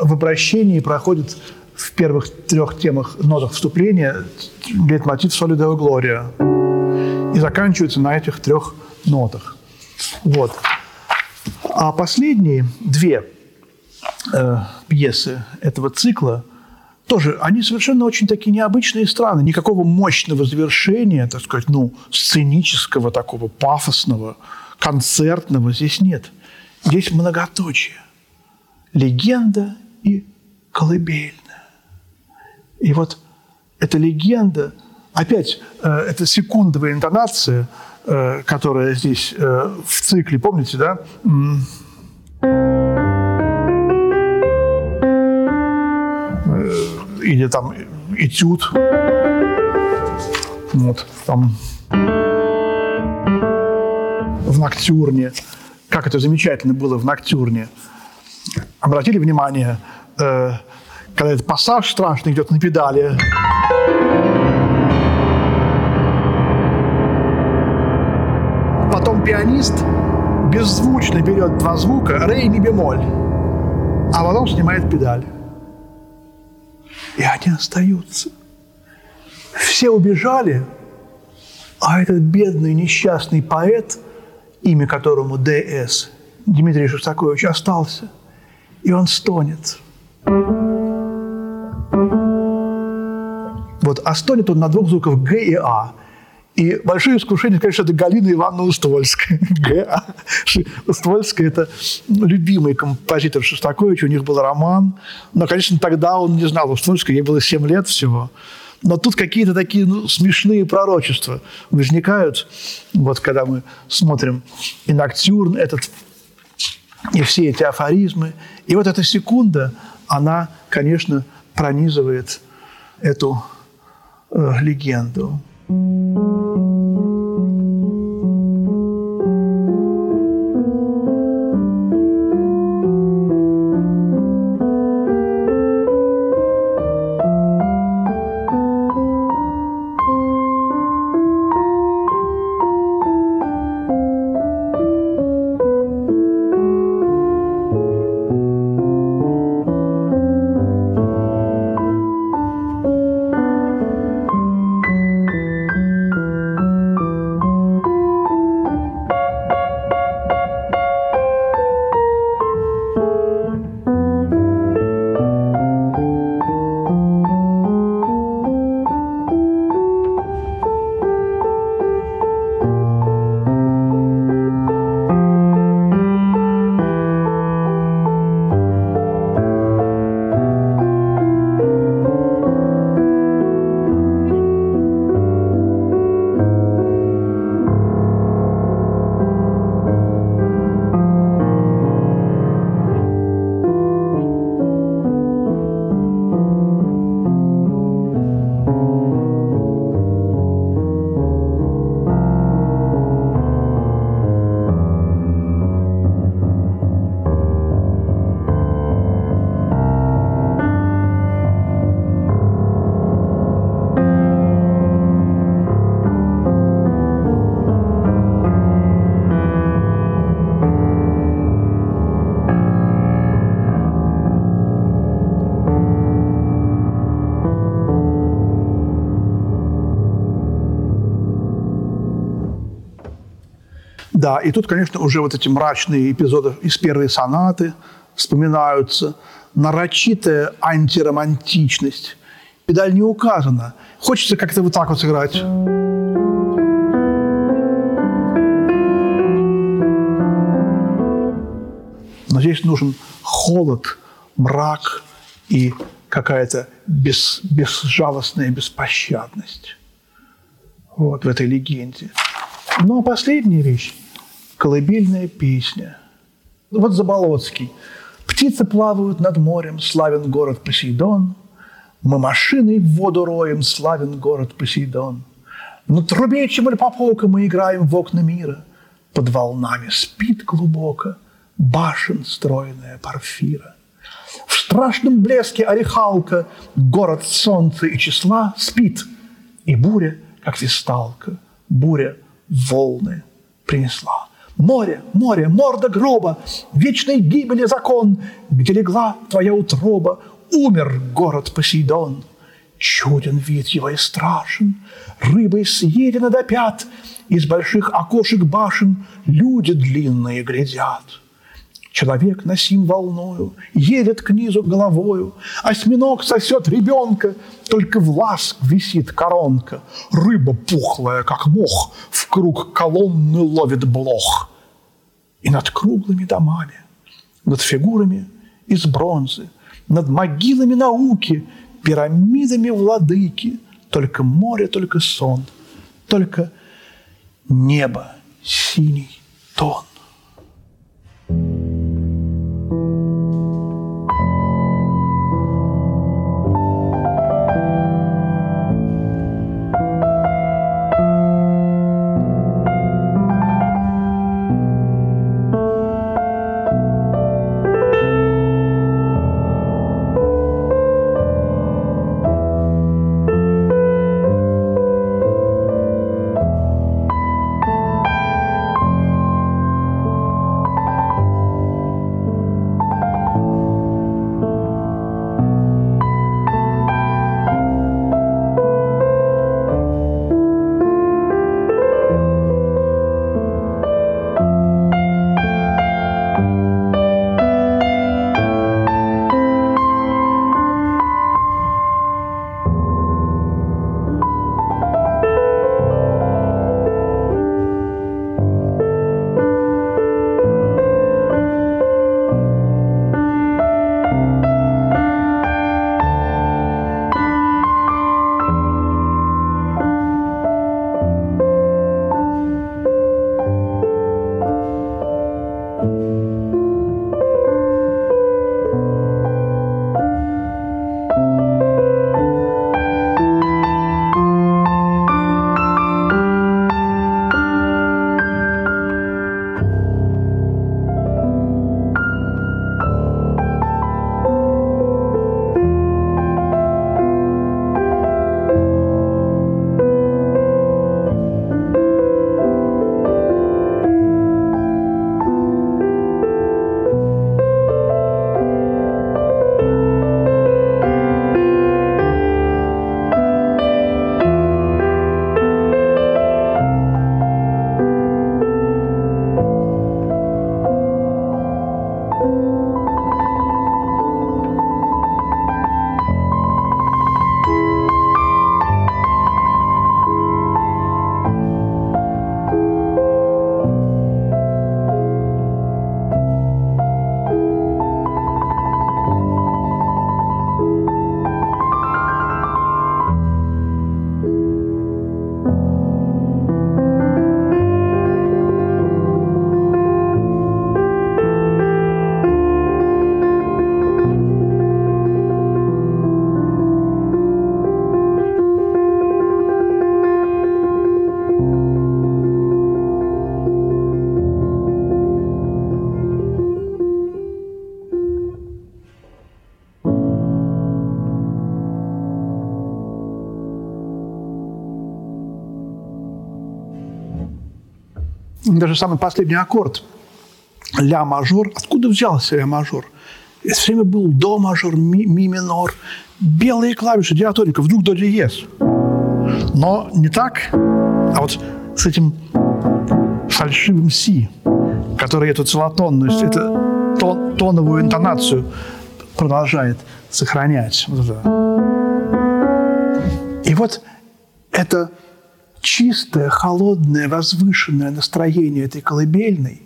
в 0.00 0.12
обращении 0.12 0.80
проходит 0.80 1.36
в 1.74 1.92
первых 1.92 2.30
трех 2.46 2.78
темах 2.78 3.16
нотах 3.18 3.52
вступления 3.52 4.24
лейтмотив 4.88 5.34
соли 5.34 5.56
део 5.56 5.76
глория 5.76 6.26
и 7.34 7.38
заканчивается 7.38 8.00
на 8.00 8.16
этих 8.16 8.40
трех 8.40 8.74
нотах. 9.04 9.56
Вот. 10.24 10.52
А 11.70 11.92
последние 11.92 12.64
две 12.80 13.24
э, 14.32 14.56
пьесы 14.88 15.44
этого 15.60 15.90
цикла 15.90 16.44
тоже, 17.06 17.38
они 17.40 17.62
совершенно 17.62 18.04
очень 18.04 18.26
такие 18.26 18.52
необычные 18.52 19.06
страны. 19.06 19.42
Никакого 19.42 19.84
мощного 19.84 20.44
завершения, 20.44 21.26
так 21.26 21.42
сказать, 21.42 21.68
ну, 21.68 21.92
сценического 22.10 23.10
такого, 23.10 23.48
пафосного, 23.48 24.36
концертного 24.78 25.72
здесь 25.72 26.00
нет. 26.00 26.30
Здесь 26.84 27.10
многоточие. 27.10 27.96
Легенда 28.92 29.76
и 30.02 30.26
колыбельная. 30.72 31.32
И 32.80 32.92
вот 32.92 33.18
эта 33.78 33.98
легенда, 33.98 34.74
опять, 35.12 35.60
э, 35.82 35.88
это 35.88 36.26
секундовая 36.26 36.92
интонация– 36.92 37.68
Э, 38.08 38.44
которая 38.44 38.94
здесь 38.94 39.34
э, 39.36 39.74
в 39.84 40.00
цикле, 40.00 40.38
помните, 40.38 40.76
да? 40.76 40.98
Или 47.26 47.46
там 47.48 47.74
этюд. 48.16 48.70
Вот, 50.72 51.06
там 51.26 51.54
в 54.46 54.58
Ноктюрне. 54.58 55.32
Как 55.88 56.06
это 56.06 56.18
замечательно 56.18 56.74
было 56.74 56.96
в 56.96 57.04
Ноктюрне. 57.04 57.68
Обратили 58.80 59.18
внимание, 59.18 59.78
когда 60.16 60.60
этот 61.16 61.46
пассаж 61.46 61.90
страшный 61.90 62.32
идет 62.32 62.50
на 62.50 62.58
педали. 62.58 63.18
пианист 69.26 69.84
беззвучно 70.52 71.20
берет 71.20 71.58
два 71.58 71.76
звука, 71.76 72.26
ре 72.28 72.42
и 72.42 72.48
бемоль, 72.48 73.02
а 74.14 74.24
потом 74.24 74.46
снимает 74.46 74.88
педаль. 74.88 75.24
И 77.16 77.22
они 77.22 77.54
остаются. 77.54 78.30
Все 79.54 79.90
убежали, 79.90 80.64
а 81.80 82.02
этот 82.02 82.20
бедный 82.20 82.74
несчастный 82.74 83.42
поэт, 83.42 83.98
имя 84.62 84.86
которому 84.86 85.38
Д.С., 85.38 86.10
Дмитрий 86.44 86.88
Шостакович, 86.88 87.44
остался. 87.44 88.10
И 88.82 88.92
он 88.92 89.06
стонет. 89.06 89.78
Вот, 93.82 94.00
а 94.04 94.14
стонет 94.14 94.50
он 94.50 94.58
на 94.58 94.68
двух 94.68 94.88
звуках 94.88 95.18
Г 95.18 95.42
и 95.42 95.54
А– 95.54 95.92
и 96.56 96.80
большое 96.82 97.18
искушение, 97.18 97.60
конечно, 97.60 97.82
это 97.82 97.92
Галина 97.92 98.32
Ивановна 98.32 98.62
Уствольская. 98.62 99.38
Г.А. 99.58 100.06
Уствольская– 100.86 101.46
это 101.48 101.68
любимый 102.08 102.74
композитор 102.74 103.42
Шостаковича, 103.42 104.06
у 104.06 104.08
них 104.08 104.24
был 104.24 104.40
роман. 104.40 104.98
Но, 105.34 105.46
конечно, 105.46 105.78
тогда 105.78 106.18
он 106.18 106.36
не 106.36 106.48
знал 106.48 106.70
Уствольской, 106.70 107.14
ей 107.14 107.20
было 107.20 107.42
7 107.42 107.66
лет 107.66 107.86
всего. 107.88 108.30
Но 108.82 108.96
тут 108.96 109.16
какие-то 109.16 109.52
такие 109.52 109.84
ну, 109.84 110.08
смешные 110.08 110.64
пророчества 110.64 111.42
возникают, 111.70 112.48
вот 112.94 113.20
когда 113.20 113.44
мы 113.44 113.62
смотрим 113.88 114.42
и 114.86 114.94
Ноктюрн 114.94 115.56
этот, 115.56 115.90
и 117.12 117.20
все 117.22 117.48
эти 117.48 117.64
афоризмы. 117.64 118.32
И 118.66 118.76
вот 118.76 118.86
эта 118.86 119.02
секунда, 119.02 119.74
она, 120.06 120.48
конечно, 120.70 121.22
пронизывает 121.54 122.40
эту 123.00 123.44
э, 124.30 124.52
легенду. 124.62 125.38
Thank 125.68 126.16
you. 126.18 127.65
И 234.38 234.52
тут, 234.52 234.66
конечно, 234.66 235.00
уже 235.00 235.20
вот 235.20 235.34
эти 235.34 235.48
мрачные 235.48 236.10
эпизоды 236.12 236.54
из 236.62 236.76
первой 236.78 237.08
сонаты 237.08 237.74
вспоминаются. 238.14 239.14
Нарочитая 239.54 240.52
антиромантичность. 240.60 242.16
Педаль 242.66 242.92
не 242.94 243.02
указана. 243.02 243.74
Хочется 243.98 244.36
как-то 244.36 244.62
вот 244.62 244.72
так 244.72 244.88
вот 244.88 245.00
сыграть. 245.00 245.34
Но 252.28 252.40
здесь 252.40 252.64
нужен 252.64 252.94
холод, 253.22 253.98
мрак 254.36 255.02
и 255.48 255.72
какая-то 256.08 256.68
бес, 256.86 257.40
безжалостная 257.44 258.50
беспощадность. 258.50 259.76
Вот 260.96 261.24
в 261.24 261.28
этой 261.28 261.46
легенде. 261.46 262.10
Ну, 262.82 263.00
а 263.00 263.02
последняя 263.02 263.62
вещь– 263.62 263.94
колыбельная 264.56 265.28
песня. 265.28 265.98
Вот 266.70 266.92
Заболоцкий. 266.92 267.70
«Птицы 268.26 268.64
плавают 268.64 269.20
над 269.20 269.36
морем, 269.36 269.78
славен 269.78 270.30
город 270.30 270.62
Посейдон. 270.64 271.34
Мы 272.02 272.18
машиной 272.18 272.78
в 272.80 272.96
воду 272.96 273.24
роем, 273.24 273.62
славен 273.62 274.18
город 274.18 274.54
Посейдон. 274.54 275.22
На 275.86 276.02
трубе 276.02 276.48
Чемальпопока 276.48 277.28
мы 277.28 277.46
играем 277.46 277.86
в 277.86 277.94
окна 277.94 278.20
мира. 278.20 278.64
Под 279.12 279.28
волнами 279.28 279.88
спит 279.90 280.44
глубоко 280.44 281.16
башен 281.58 282.24
стройная 282.24 282.98
Парфира. 282.98 283.74
В 284.46 284.52
страшном 284.52 285.22
блеске 285.22 285.64
орехалка, 285.64 286.46
город 286.74 287.24
солнца 287.24 287.86
и 287.86 287.98
числа 287.98 288.54
спит, 288.56 289.04
и 289.64 289.74
буря, 289.74 290.18
как 290.42 290.60
висталка, 290.60 291.36
буря 291.68 292.16
волны 292.48 293.22
принесла. 293.64 294.28
Море, 294.56 295.02
море, 295.12 295.48
морда 295.48 295.88
гроба, 295.88 296.38
вечной 296.72 297.20
гибели 297.20 297.66
закон, 297.66 298.18
где 298.50 298.72
легла 298.72 299.16
твоя 299.28 299.52
утроба, 299.52 300.20
умер 300.50 301.00
город 301.14 301.52
Посейдон. 301.54 302.24
Чуден 302.78 303.38
вид 303.38 303.68
его 303.68 303.90
и 303.90 303.96
страшен, 303.96 304.76
рыбой 305.20 305.64
съедено 305.64 306.30
до 306.30 306.42
пят, 306.42 306.86
из 307.28 307.46
больших 307.46 307.90
окошек 307.92 308.44
башен 308.44 309.06
люди 309.26 309.72
длинные 309.72 310.42
глядят– 310.42 311.02
Человек 311.96 312.44
носим 312.44 312.84
волною, 312.84 313.54
едет 313.72 314.20
к 314.20 314.28
низу 314.28 314.62
головою, 314.62 315.32
Осьминог 315.62 316.24
сосет 316.24 316.68
ребенка, 316.68 317.34
только 317.70 318.00
в 318.00 318.10
ласк 318.10 318.58
висит 318.60 319.12
коронка. 319.12 319.80
Рыба 320.12 320.52
пухлая, 320.52 321.22
как 321.22 321.46
мох, 321.46 321.94
в 322.10 322.28
круг 322.28 322.74
колонны 322.74 323.38
ловит 323.38 323.86
блох. 323.86 324.50
И 325.40 325.48
над 325.48 325.70
круглыми 325.70 326.26
домами, 326.26 326.78
над 327.46 327.62
фигурами 327.62 328.28
из 328.66 328.84
бронзы, 328.84 329.48
над 329.88 330.10
могилами 330.10 330.74
науки, 330.74 331.46
пирамидами 331.82 332.68
владыки, 332.68 333.58
только 333.88 334.22
море, 334.22 334.66
только 334.66 335.00
сон, 335.00 335.46
только 336.08 336.52
небо, 337.48 338.16
синий 338.42 339.18
тон. 339.54 339.85
Даже 518.76 518.80
самый 518.80 518.98
последний 518.98 519.34
аккорд 519.34 519.82
ля 520.78 521.04
мажор. 521.04 521.50
Откуда 521.56 521.88
взялся 521.88 522.36
ля 522.36 522.46
мажор? 522.46 522.84
Это 523.44 523.54
все 523.54 523.72
время 523.72 523.84
был 523.84 524.08
до 524.08 524.38
мажор, 524.38 524.76
ми, 524.76 525.06
ми 525.06 525.28
минор, 525.28 525.72
белые 526.20 526.74
клавиши, 526.74 527.14
диатоника, 527.14 527.62
вдруг 527.62 527.82
до 527.82 527.94
диез. 527.94 528.44
Но 529.54 529.88
не 529.94 530.08
так, 530.08 530.50
а 530.52 531.20
вот 531.20 531.38
с 531.76 531.86
этим 531.86 532.14
фальшивым 533.30 533.90
си, 533.90 534.28
который 534.98 535.30
эту 535.30 535.44
целотонность, 535.44 536.22
эту 536.22 536.96
тон, 536.98 537.36
тоновую 537.36 537.82
интонацию 537.82 538.44
продолжает 539.16 539.78
сохранять. 540.10 540.86
И 543.44 543.54
вот 543.54 543.80
это 544.52 544.90
чистое, 545.60 546.28
холодное, 546.28 547.08
возвышенное 547.08 547.90
настроение 547.90 548.64
этой 548.64 548.80
колыбельной, 548.80 549.62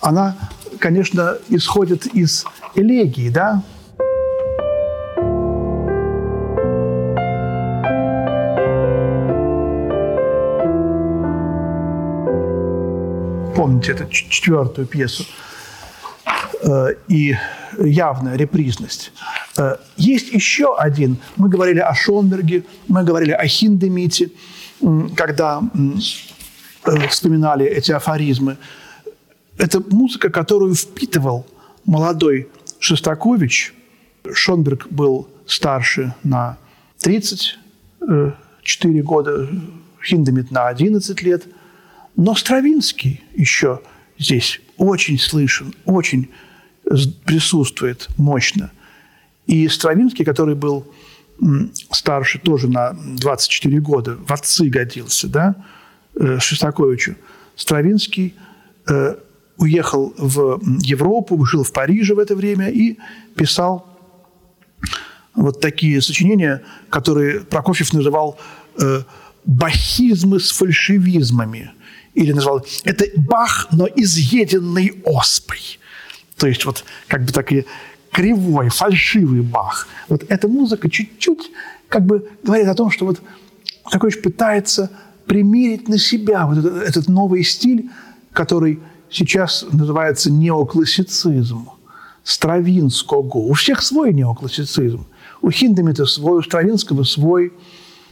она, 0.00 0.36
конечно, 0.78 1.36
исходит 1.48 2.06
из 2.06 2.44
элегии, 2.74 3.28
да? 3.28 3.62
Помните 13.54 13.92
эту 13.92 14.08
четвертую 14.08 14.86
пьесу 14.86 15.24
э, 16.62 16.94
и 17.08 17.36
явная 17.78 18.36
репризность. 18.36 19.12
Э, 19.58 19.76
есть 19.98 20.32
еще 20.32 20.74
один. 20.78 21.18
Мы 21.36 21.50
говорили 21.50 21.80
о 21.80 21.94
Шонберге, 21.94 22.64
мы 22.88 23.04
говорили 23.04 23.32
о 23.32 23.46
Хиндемите– 23.46 24.30
когда 25.16 25.62
э, 26.84 27.08
вспоминали 27.08 27.66
эти 27.66 27.92
афоризмы, 27.92 28.56
это 29.58 29.82
музыка, 29.90 30.30
которую 30.30 30.74
впитывал 30.74 31.46
молодой 31.84 32.48
Шостакович. 32.78 33.74
Шонберг 34.32 34.88
был 34.88 35.28
старше 35.46 36.14
на 36.22 36.56
34 37.00 39.02
года, 39.02 39.48
Хиндемит 40.02 40.50
на 40.50 40.68
11 40.68 41.22
лет. 41.22 41.46
Но 42.16 42.34
Стравинский 42.34 43.22
еще 43.34 43.80
здесь 44.18 44.60
очень 44.76 45.18
слышен, 45.18 45.74
очень 45.84 46.30
присутствует 47.24 48.08
мощно. 48.16 48.70
И 49.46 49.68
Стравинский, 49.68 50.24
который 50.24 50.54
был 50.54 50.86
старше 51.90 52.38
тоже 52.38 52.68
на 52.68 52.92
24 52.92 53.80
года, 53.80 54.16
в 54.16 54.32
отцы 54.32 54.68
годился, 54.68 55.28
да, 55.28 55.54
э, 56.14 56.38
Шостаковичу. 56.38 57.16
Стравинский 57.56 58.34
э, 58.88 59.16
уехал 59.56 60.14
в 60.16 60.60
Европу, 60.82 61.44
жил 61.44 61.64
в 61.64 61.72
Париже 61.72 62.14
в 62.14 62.18
это 62.18 62.34
время 62.34 62.70
и 62.70 62.98
писал 63.36 63.86
вот 65.34 65.60
такие 65.60 66.00
сочинения, 66.02 66.62
которые 66.88 67.40
Прокофьев 67.40 67.92
называл 67.92 68.38
э, 68.78 69.02
«бахизмы 69.44 70.40
с 70.40 70.50
фальшивизмами». 70.50 71.72
Или 72.14 72.32
называл 72.32 72.66
это 72.84 73.04
«бах, 73.16 73.68
но 73.70 73.86
изъеденный 73.86 75.00
оспой». 75.04 75.78
То 76.36 76.46
есть 76.46 76.64
вот 76.64 76.84
как 77.06 77.24
бы 77.24 77.32
такие 77.32 77.66
кривой, 78.12 78.68
фальшивый 78.68 79.40
Бах. 79.40 79.86
Вот 80.08 80.24
эта 80.28 80.48
музыка 80.48 80.90
чуть-чуть 80.90 81.50
как 81.88 82.06
бы 82.06 82.28
говорит 82.42 82.68
о 82.68 82.74
том, 82.74 82.90
что 82.90 83.06
вот 83.06 83.20
Такович 83.90 84.22
пытается 84.22 84.90
примерить 85.26 85.88
на 85.88 85.98
себя 85.98 86.46
вот 86.46 86.58
этот, 86.58 86.82
этот 86.82 87.08
новый 87.08 87.44
стиль, 87.44 87.90
который 88.32 88.80
сейчас 89.10 89.64
называется 89.72 90.30
неоклассицизм, 90.30 91.68
Стравинского. 92.22 93.38
У 93.38 93.52
всех 93.54 93.82
свой 93.82 94.12
неоклассицизм. 94.12 95.06
У 95.40 95.50
Хиндемита 95.50 96.04
свой, 96.04 96.38
у 96.38 96.42
Стравинского 96.42 97.02
свой. 97.02 97.52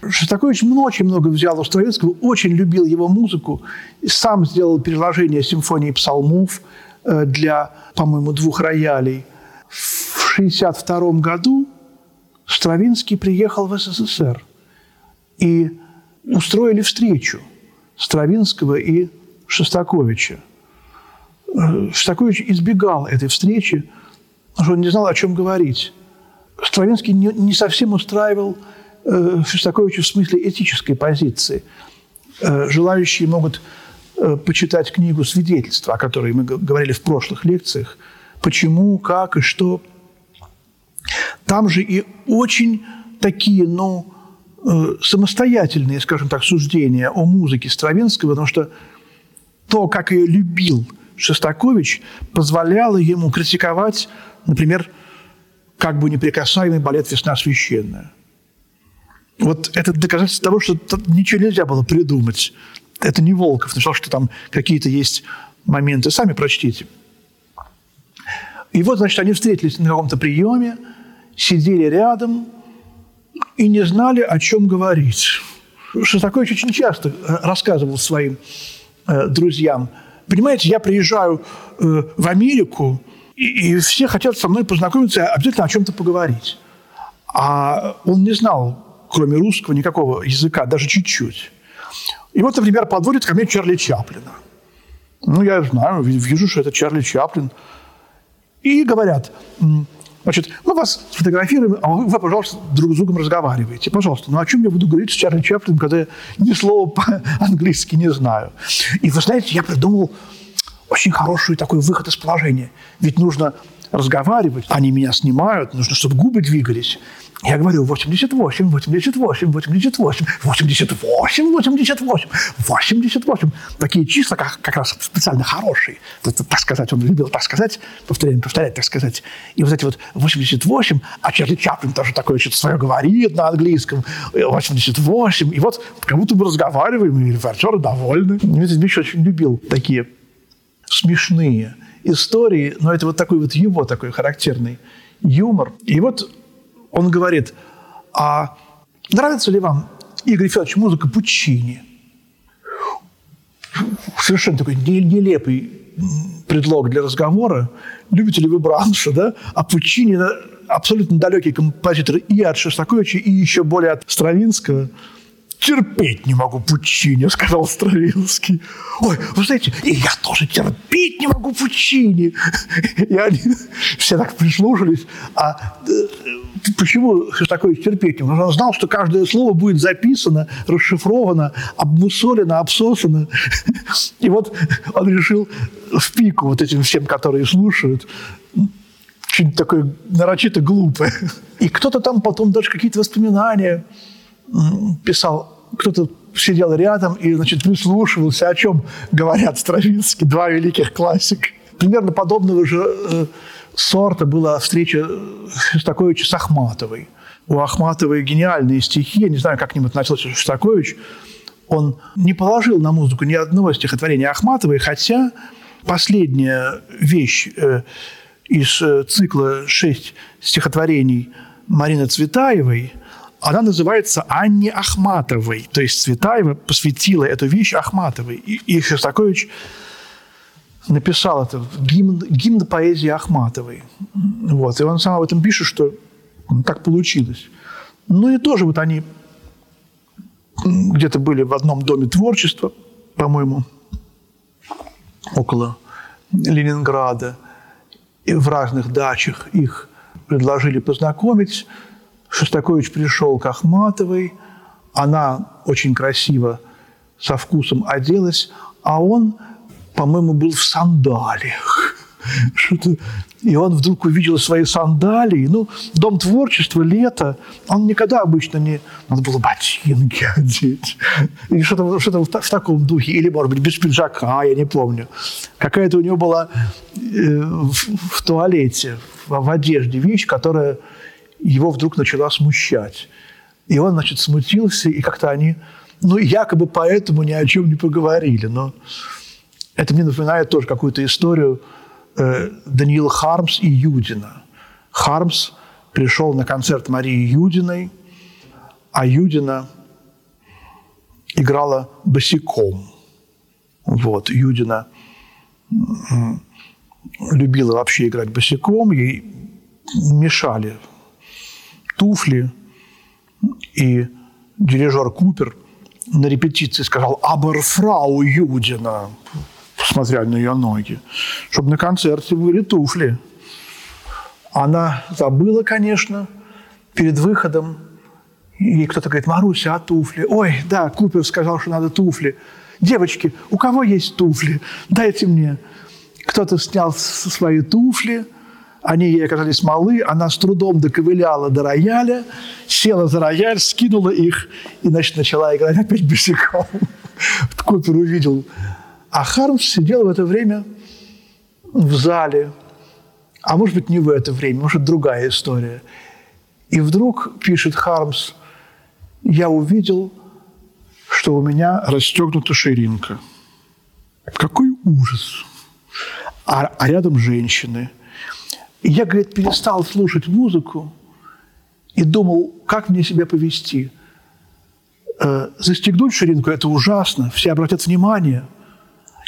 Шостакович 0.08 0.62
очень 0.64 1.06
много 1.06 1.28
взял 1.28 1.58
у 1.58 1.64
Стравинского, 1.64 2.14
очень 2.20 2.50
любил 2.50 2.84
его 2.84 3.08
музыку, 3.08 3.62
сам 4.06 4.46
сделал 4.46 4.80
переложение 4.80 5.42
симфонии 5.42 5.90
псалмов 5.90 6.62
э, 7.04 7.24
для, 7.26 7.72
по-моему, 7.96 8.32
двух 8.32 8.61
роялей– 8.61 9.24
в 9.68 10.35
1962 10.38 11.20
году 11.20 11.68
Стравинский 12.46 13.16
приехал 13.16 13.66
в 13.66 13.78
СССР 13.78 14.42
и 15.38 15.78
устроили 16.24 16.81
встречу 16.81 17.40
Стравинского 17.96 18.76
и 18.76 19.09
Шостаковича. 19.46 20.40
Э, 21.54 21.90
Шостакович 21.92 22.42
избегал 22.48 23.07
этой 23.07 23.28
встречи, 23.28 23.90
потому 24.52 24.64
что 24.64 24.72
он 24.74 24.81
не 24.81 24.90
знал, 24.90 25.07
о 25.07 25.14
чем 25.14 25.35
говорить. 25.35 25.92
Стравинский 26.62 27.12
не, 27.12 27.52
совсем 27.52 27.92
устраивал 27.92 28.57
э, 29.04 29.42
Шостаковича 29.46 30.02
в 30.02 30.07
смысле 30.07 30.48
этической 30.48 30.96
позиции. 30.96 31.62
Э, 32.40 32.68
желающие 32.68 33.28
могут 33.28 33.61
почитать 34.44 34.90
книгу 34.90 35.22
«Свидетельства», 35.22 35.94
о 35.94 35.96
которой 35.96 36.33
мы 36.33 36.42
говорили 36.42 36.90
в 36.90 37.02
прошлых 37.02 37.44
лекциях– 37.44 37.96
почему, 38.40 38.98
как 38.98 39.37
и 39.37 39.40
что. 39.40 39.83
Там 41.44 41.68
же 41.68 41.83
и 41.83 42.05
очень 42.27 42.85
такие, 43.20 43.66
ну, 43.66 44.12
э, 44.64 44.96
самостоятельные, 45.03 46.01
скажем 46.01 46.29
так, 46.29 46.44
суждения 46.44 47.11
о 47.11 47.24
музыке 47.24 47.68
Стравинского, 47.68 48.31
потому 48.31 48.46
что 48.46 48.70
то, 49.68 49.88
как 49.88 50.12
ее 50.12 50.27
любил 50.27 50.87
Шостакович, 51.16 52.03
позволяло 52.33 52.96
ему 52.96 53.31
критиковать, 53.31 54.09
например, 54.46 54.90
как 55.79 55.98
бы 55.98 56.11
неприкасаемый 56.11 56.81
балет 56.81 57.11
«Весна 57.11 57.37
священная». 57.37 58.12
Вот 59.38 59.70
это 59.77 59.92
доказательство 59.92 60.51
того, 60.51 60.61
что 60.61 60.77
ничего 61.07 61.40
нельзя 61.42 61.64
было 61.64 61.85
придумать. 61.85 62.53
Это 63.01 63.22
не 63.22 63.33
Волков 63.33 63.77
нашел, 63.77 63.94
что 63.94 64.11
там 64.11 64.31
какие-то 64.51 64.88
есть 64.88 65.22
моменты. 65.64 66.11
Сами 66.11 66.33
прочтите– 66.33 66.87
и 68.72 68.83
вот, 68.83 68.98
значит, 68.98 69.18
они 69.18 69.33
встретились 69.33 69.78
на 69.78 69.87
каком-то 69.87 70.16
приеме, 70.16 70.76
сидели 71.37 71.85
рядом 71.85 72.46
и 73.57 73.68
не 73.68 73.85
знали, 73.85 74.20
о 74.20 74.38
чем 74.38 74.66
говорить. 74.66 75.40
Шостакович 76.02 76.52
очень 76.52 76.70
часто 76.70 77.09
э, 77.09 77.12
рассказывал 77.42 77.96
своим 77.96 78.37
э, 79.07 79.28
друзьям. 79.28 79.88
Понимаете, 80.28 80.68
я 80.68 80.81
приезжаю 80.81 81.42
э, 81.78 82.02
в 82.16 82.28
Америку, 82.28 83.00
и, 83.37 83.70
и 83.70 83.78
все 83.78 84.07
хотят 84.07 84.37
со 84.37 84.48
мной 84.48 84.64
познакомиться, 84.64 85.26
обязательно 85.26 85.64
о 85.64 85.68
чем-то 85.68 85.92
поговорить. 85.92 86.59
А 87.35 87.96
он 88.04 88.22
не 88.22 88.33
знал, 88.33 89.07
кроме 89.11 89.37
русского, 89.37 89.74
никакого 89.74 90.22
языка, 90.22 90.66
даже 90.66 90.87
чуть-чуть. 90.87 91.50
И 92.35 92.42
вот, 92.42 92.57
например, 92.57 92.85
подводит 92.87 93.24
ко 93.24 93.35
мне 93.35 93.46
Чарли 93.46 93.76
Чаплина. 93.76 94.33
Ну, 95.22 95.42
я 95.42 95.62
знаю, 95.62 96.02
вижу, 96.02 96.46
что 96.46 96.61
это 96.61 96.70
Чарли 96.70 97.00
Чаплин– 97.00 97.50
и 98.68 98.85
говорят, 98.85 99.33
значит, 100.22 100.48
мы 100.64 100.74
вас 100.74 101.07
сфотографируем, 101.11 101.76
а 101.83 101.90
вы, 101.90 102.18
пожалуйста, 102.18 102.59
друг 102.74 102.92
с 102.92 102.96
другом 102.96 103.18
разговариваете. 103.18 103.90
Пожалуйста, 103.90 104.31
ну 104.31 104.38
о 104.38 104.46
чем 104.46 104.62
я 104.62 104.70
буду 104.70 104.87
говорить 104.87 105.11
с 105.11 105.14
Чарли 105.14 105.40
Чаплином, 105.40 105.78
когда 105.78 106.00
я 106.00 106.07
ни 106.38 106.52
слова 106.52 106.88
по-английски 107.38 107.96
не 107.96 108.12
знаю? 108.12 108.52
И 109.02 109.11
вы 109.11 109.20
знаете, 109.20 109.54
я 109.54 109.62
придумал 109.62 110.11
очень 110.88 111.12
хороший 111.12 111.57
такой 111.57 111.81
выход 111.81 112.09
из 112.09 112.16
положения. 112.16 112.70
Ведь 113.00 113.18
нужно 113.18 113.54
разговаривать, 113.92 114.66
они 114.68 114.90
меня 114.90 115.12
снимают, 115.12 115.74
нужно, 115.74 115.94
чтобы 115.94 116.16
губы 116.16 116.40
двигались. 116.40 116.98
Я 117.44 117.57
говорю 117.57 117.85
88, 117.85 118.68
88, 118.68 119.53
88, 119.53 120.27
88, 120.42 121.53
88, 121.53 122.29
88. 122.66 123.51
Такие 123.79 124.07
числа 124.07 124.37
как, 124.37 124.59
как 124.61 124.77
раз 124.77 124.96
специально 125.01 125.44
хорошие. 125.44 125.98
Это, 126.24 126.42
так 126.42 126.59
сказать, 126.59 126.92
он 126.92 127.01
любил 127.01 127.29
так 127.29 127.42
сказать, 127.42 127.79
повторять, 128.09 128.42
повторять, 128.42 128.74
так 128.74 128.85
сказать. 128.85 129.22
И 129.55 129.62
вот 129.62 129.72
эти 129.72 129.85
вот 129.85 129.98
88, 130.14 131.01
а 131.20 131.31
Чарли 131.31 131.55
Чаплин 131.55 131.92
тоже 131.92 132.12
такое 132.12 132.38
что-то 132.38 132.57
свое 132.57 132.77
говорит 132.77 133.37
на 133.37 133.48
английском, 133.48 134.05
88. 134.33 135.55
И 135.55 135.61
вот 135.61 135.81
как 136.01 136.18
будто 136.18 136.35
бы 136.35 136.44
разговариваем, 136.44 137.24
и 137.24 137.33
репортеры 137.33 137.79
довольны. 137.79 138.38
Дмитриевич 138.42 138.98
очень 138.98 139.22
любил 139.22 139.62
такие 139.70 140.09
смешные 140.87 141.77
истории, 142.04 142.76
но 142.80 142.92
это 142.92 143.06
вот 143.06 143.16
такой 143.16 143.38
вот 143.38 143.52
его 143.52 143.84
такой 143.84 144.11
характерный 144.11 144.78
юмор. 145.20 145.72
И 145.84 146.00
вот 146.00 146.30
он 146.90 147.11
говорит, 147.11 147.54
а 148.12 148.56
нравится 149.12 149.50
ли 149.50 149.61
вам, 149.61 149.88
Игорь 150.24 150.48
Федорович, 150.48 150.76
музыка 150.76 151.08
Пучини? 151.08 151.82
Совершенно 154.18 154.58
такой 154.58 154.74
нелепый 154.74 155.72
предлог 156.46 156.90
для 156.90 157.02
разговора. 157.02 157.70
Любите 158.11 158.40
ли 158.40 158.48
вы 158.48 158.58
Бранша, 158.58 159.12
да? 159.12 159.34
А 159.54 159.64
Пучини 159.64 160.18
абсолютно 160.66 161.18
далекий 161.18 161.52
композитор 161.52 162.16
и 162.16 162.42
от 162.42 162.56
Шостаковича, 162.56 163.18
и 163.18 163.30
еще 163.30 163.62
более 163.64 163.92
от 163.92 164.04
Стравинского– 164.06 164.88
терпеть 165.59 166.27
не 166.27 166.35
могу 166.35 166.61
Пучини, 166.61 167.29
сказал 167.29 167.66
Стравинский. 167.66 168.62
Ой, 169.01 169.18
вы 169.37 169.44
знаете, 169.44 169.73
и 169.83 169.94
я 169.94 170.11
тоже 170.23 170.47
терпеть 170.47 171.21
не 171.21 171.27
могу 171.27 171.53
Пучини. 171.53 172.35
И 172.97 173.16
они 173.16 173.40
все 173.99 174.16
так 174.16 174.37
прислушались. 174.37 175.07
А 175.35 175.79
э, 175.87 175.92
Почему 176.77 177.31
Шостакович 177.33 177.85
терпеть 177.85 178.21
не 178.21 178.27
мог? 178.27 178.38
Он 178.38 178.53
знал, 178.53 178.73
что 178.73 178.87
каждое 178.87 179.25
слово 179.27 179.53
будет 179.53 179.81
записано, 179.81 180.49
расшифровано, 180.66 181.53
обмусолено, 181.77 182.59
обсосано. 182.59 183.29
И 184.21 184.29
вот 184.29 184.55
он 184.94 185.09
решил 185.09 185.49
в 185.92 186.12
пику 186.12 186.49
вот 186.49 186.62
этим 186.62 186.83
всем, 186.83 187.07
которые 187.07 187.47
слушают, 187.47 188.07
что-нибудь 189.27 189.57
такое 189.57 189.92
нарочито 190.09 190.61
глупое. 190.61 191.12
И 191.59 191.68
кто-то 191.68 192.01
там 192.01 192.21
потом 192.21 192.53
даже 192.53 192.71
какие-то 192.71 192.99
воспоминания 192.99 193.85
писал. 195.04 195.68
Кто-то 195.76 196.08
сидел 196.34 196.74
рядом 196.74 197.14
и, 197.14 197.34
значит, 197.34 197.62
прислушивался, 197.62 198.48
о 198.48 198.54
чем 198.54 198.82
говорят 199.12 199.58
Стравинский, 199.58 200.26
два 200.26 200.48
великих 200.48 200.92
классика. 200.92 201.48
Примерно 201.78 202.12
подобного 202.12 202.66
же 202.66 202.84
э, 203.11 203.26
сорта 203.74 204.24
была 204.26 204.58
встреча 204.58 205.06
Шостаковича 205.72 206.26
с 206.26 206.34
Ахматовой. 206.34 207.08
У 207.46 207.58
Ахматовой 207.58 208.22
гениальные 208.22 208.80
стихи, 208.80 209.20
я 209.20 209.28
не 209.28 209.38
знаю, 209.38 209.58
как 209.58 209.72
к 209.72 209.74
ним 209.74 209.87
относился 209.87 210.28
Шостакович, 210.28 210.96
он 211.68 211.98
не 212.16 212.34
положил 212.34 212.80
на 212.80 212.92
музыку 212.92 213.24
ни 213.24 213.34
одного 213.34 213.72
стихотворения 213.72 214.30
Ахматовой, 214.30 214.78
хотя 214.78 215.30
последняя 215.84 216.82
вещь 216.98 217.48
э, 217.56 217.82
из 218.46 218.80
э, 218.82 219.04
цикла 219.04 219.66
«Шесть 219.66 220.14
стихотворений» 220.40 221.30
Марины 221.66 222.06
Цветаевой, 222.06 222.92
она 223.40 223.62
называется 223.62 224.24
Анне 224.29 224.70
Ахматовой. 224.70 225.68
То 225.72 225.81
есть 225.81 226.03
Цветаева 226.03 226.55
посвятила 226.55 227.24
эту 227.24 227.46
вещь 227.46 227.74
Ахматовой. 227.74 228.37
И, 228.37 228.61
и 228.66 228.81
Шостакович 228.81 229.48
написал 230.88 231.44
это, 231.44 231.64
гимн, 231.79 232.18
гимн 232.29 232.66
поэзии 232.66 233.09
Ахматовой. 233.09 233.85
Вот. 234.14 234.81
И 234.81 234.85
он 234.85 234.98
сам 234.98 235.14
об 235.14 235.22
этом 235.22 235.42
пишет, 235.42 235.66
что 235.66 235.92
так 236.64 236.83
получилось. 236.83 237.46
Ну 238.09 238.35
и 238.35 238.38
тоже 238.38 238.64
вот 238.64 238.79
они 238.79 239.03
где-то 240.64 241.18
были 241.18 241.42
в 241.42 241.55
одном 241.55 241.83
доме 241.83 242.07
творчества, 242.07 242.72
по-моему, 243.14 243.64
около 245.35 245.77
Ленинграда, 246.33 247.37
и 248.24 248.35
в 248.35 248.48
разных 248.48 248.92
дачах 248.92 249.48
их 249.53 249.88
предложили 250.27 250.79
познакомить. 250.79 251.66
Шостакович 252.29 252.93
пришел 252.93 253.38
к 253.38 253.47
Ахматовой, 253.47 254.35
она 254.93 255.51
очень 255.64 255.95
красиво, 255.95 256.61
со 257.19 257.37
вкусом 257.37 257.85
оделась, 257.87 258.51
а 258.83 259.03
он 259.03 259.35
по-моему, 259.99 260.33
был 260.33 260.51
в 260.51 260.62
сандалиях. 260.62 261.97
Что-то... 262.55 262.97
И 263.43 263.57
он 263.57 263.75
вдруг 263.75 264.05
увидел 264.05 264.38
свои 264.38 264.64
сандалии. 264.64 265.49
Ну, 265.49 265.69
дом 265.95 266.19
творчества, 266.19 266.83
лето. 266.83 267.37
Он 267.69 267.87
никогда 267.87 268.21
обычно 268.21 268.59
не... 268.59 268.81
Надо 269.09 269.23
было 269.23 269.38
ботинки 269.38 270.25
одеть. 270.37 270.97
Или 271.51 271.62
что-то, 271.62 271.99
что 271.99 272.25
в, 272.25 272.29
таком 272.29 272.87
духе. 272.87 273.12
Или, 273.12 273.29
может 273.29 273.51
быть, 273.51 273.59
без 273.59 273.79
пиджака, 273.79 274.45
я 274.45 274.55
не 274.55 274.67
помню. 274.67 275.09
Какая-то 275.59 275.99
у 275.99 276.01
него 276.01 276.17
была 276.17 276.49
э, 276.97 277.41
в, 277.43 277.73
в 277.73 278.23
туалете, 278.23 278.99
в, 279.27 279.31
в 279.31 279.51
одежде 279.51 279.99
вещь, 279.99 280.27
которая 280.27 280.79
его 281.40 281.70
вдруг 281.70 281.96
начала 281.96 282.31
смущать. 282.31 283.09
И 283.66 283.79
он, 283.79 283.92
значит, 283.92 284.18
смутился, 284.18 284.88
и 284.88 285.01
как-то 285.01 285.31
они... 285.31 285.57
Ну, 286.01 286.16
якобы 286.16 286.66
поэтому 286.66 287.22
ни 287.24 287.33
о 287.33 287.44
чем 287.44 287.68
не 287.68 287.74
поговорили. 287.74 288.46
Но 288.46 288.72
это 289.74 289.94
мне 289.94 290.05
напоминает 290.05 290.48
тоже 290.48 290.66
какую-то 290.66 291.05
историю 291.05 291.61
э, 292.16 292.51
Даниила 292.66 293.11
Хармс 293.11 293.61
и 293.61 293.68
Юдина. 293.68 294.42
Хармс 294.90 295.53
пришел 295.92 296.35
на 296.35 296.44
концерт 296.44 296.88
Марии 296.88 297.33
Юдиной, 297.33 297.90
а 298.92 299.07
Юдина 299.07 299.68
играла 301.35 301.88
босиком. 302.05 302.90
Вот, 303.85 304.31
Юдина 304.31 304.87
любила 307.33 307.72
вообще 307.72 308.09
играть 308.09 308.31
босиком, 308.31 308.92
ей 308.92 309.24
мешали 310.12 310.77
туфли, 311.98 312.50
и 313.74 314.06
дирижер 314.56 315.11
Купер 315.11 315.56
на 316.06 316.26
репетиции 316.26 316.82
сказал 316.82 317.18
«Аберфрау 317.22 318.22
Юдина», 318.22 319.11
смотря 319.76 320.24
на 320.24 320.37
ее 320.37 320.54
ноги, 320.54 321.00
чтобы 321.50 321.70
на 321.70 321.76
концерте 321.76 322.34
были 322.34 322.62
туфли. 322.62 323.18
Она 324.52 325.04
забыла, 325.11 325.62
конечно, 325.62 326.26
перед 326.94 327.18
выходом. 327.18 327.78
И 328.58 328.87
кто-то 328.87 329.08
говорит, 329.08 329.26
Маруся, 329.26 329.74
а 329.74 329.78
туфли? 329.78 330.24
Ой, 330.28 330.54
да, 330.68 330.88
Купер 330.88 331.24
сказал, 331.24 331.61
что 331.61 331.70
надо 331.70 331.90
туфли. 331.90 332.37
Девочки, 332.80 333.32
у 333.50 333.58
кого 333.58 333.82
есть 333.82 334.16
туфли? 334.16 334.61
Дайте 334.88 335.26
мне. 335.26 335.58
Кто-то 336.26 336.58
снял 336.58 336.92
свои 336.92 337.61
туфли, 337.61 338.26
они 338.83 339.07
ей 339.11 339.25
оказались 339.25 339.62
малы, 339.62 340.03
она 340.07 340.29
с 340.29 340.38
трудом 340.38 340.81
доковыляла 340.81 341.51
до 341.51 341.62
рояля, 341.62 342.25
села 342.67 343.07
за 343.09 343.21
рояль, 343.21 343.59
скинула 343.59 344.11
их 344.11 344.49
и, 344.83 344.88
значит, 344.88 345.17
начала 345.17 345.57
играть 345.57 345.79
опять 345.79 346.09
босиком. 346.09 346.67
Купер 347.64 347.97
увидел 347.97 348.45
а 349.11 349.25
Хармс 349.25 349.62
сидел 349.64 350.05
в 350.05 350.09
это 350.09 350.25
время 350.25 350.64
в 351.73 351.95
зале, 351.95 352.53
а 353.43 353.57
может 353.57 353.75
быть, 353.75 353.88
не 353.88 353.99
в 353.99 354.09
это 354.09 354.33
время, 354.33 354.61
может, 354.61 354.85
другая 354.85 355.29
история. 355.29 355.83
И 356.71 356.81
вдруг, 356.81 357.38
пишет 357.41 357.75
Хармс, 357.75 358.35
я 359.23 359.49
увидел, 359.49 360.12
что 361.09 361.35
у 361.35 361.43
меня 361.43 361.81
расстегнута 361.87 362.53
ширинка. 362.53 363.19
Какой 364.25 364.77
ужас! 364.85 365.45
А, 366.45 366.67
а 366.67 366.88
рядом 366.88 367.19
женщины. 367.19 367.91
Я, 368.83 369.05
говорит, 369.05 369.35
перестал 369.35 369.85
слушать 369.85 370.29
музыку 370.29 370.93
и 371.95 372.05
думал, 372.05 372.55
как 372.67 372.88
мне 372.88 373.03
себя 373.03 373.27
повести. 373.27 373.91
Э, 375.21 375.51
застегнуть 375.59 376.14
ширинку– 376.14 376.51
это 376.53 376.69
ужасно, 376.69 377.31
все 377.31 377.53
обратят 377.53 377.87
внимание– 377.87 378.45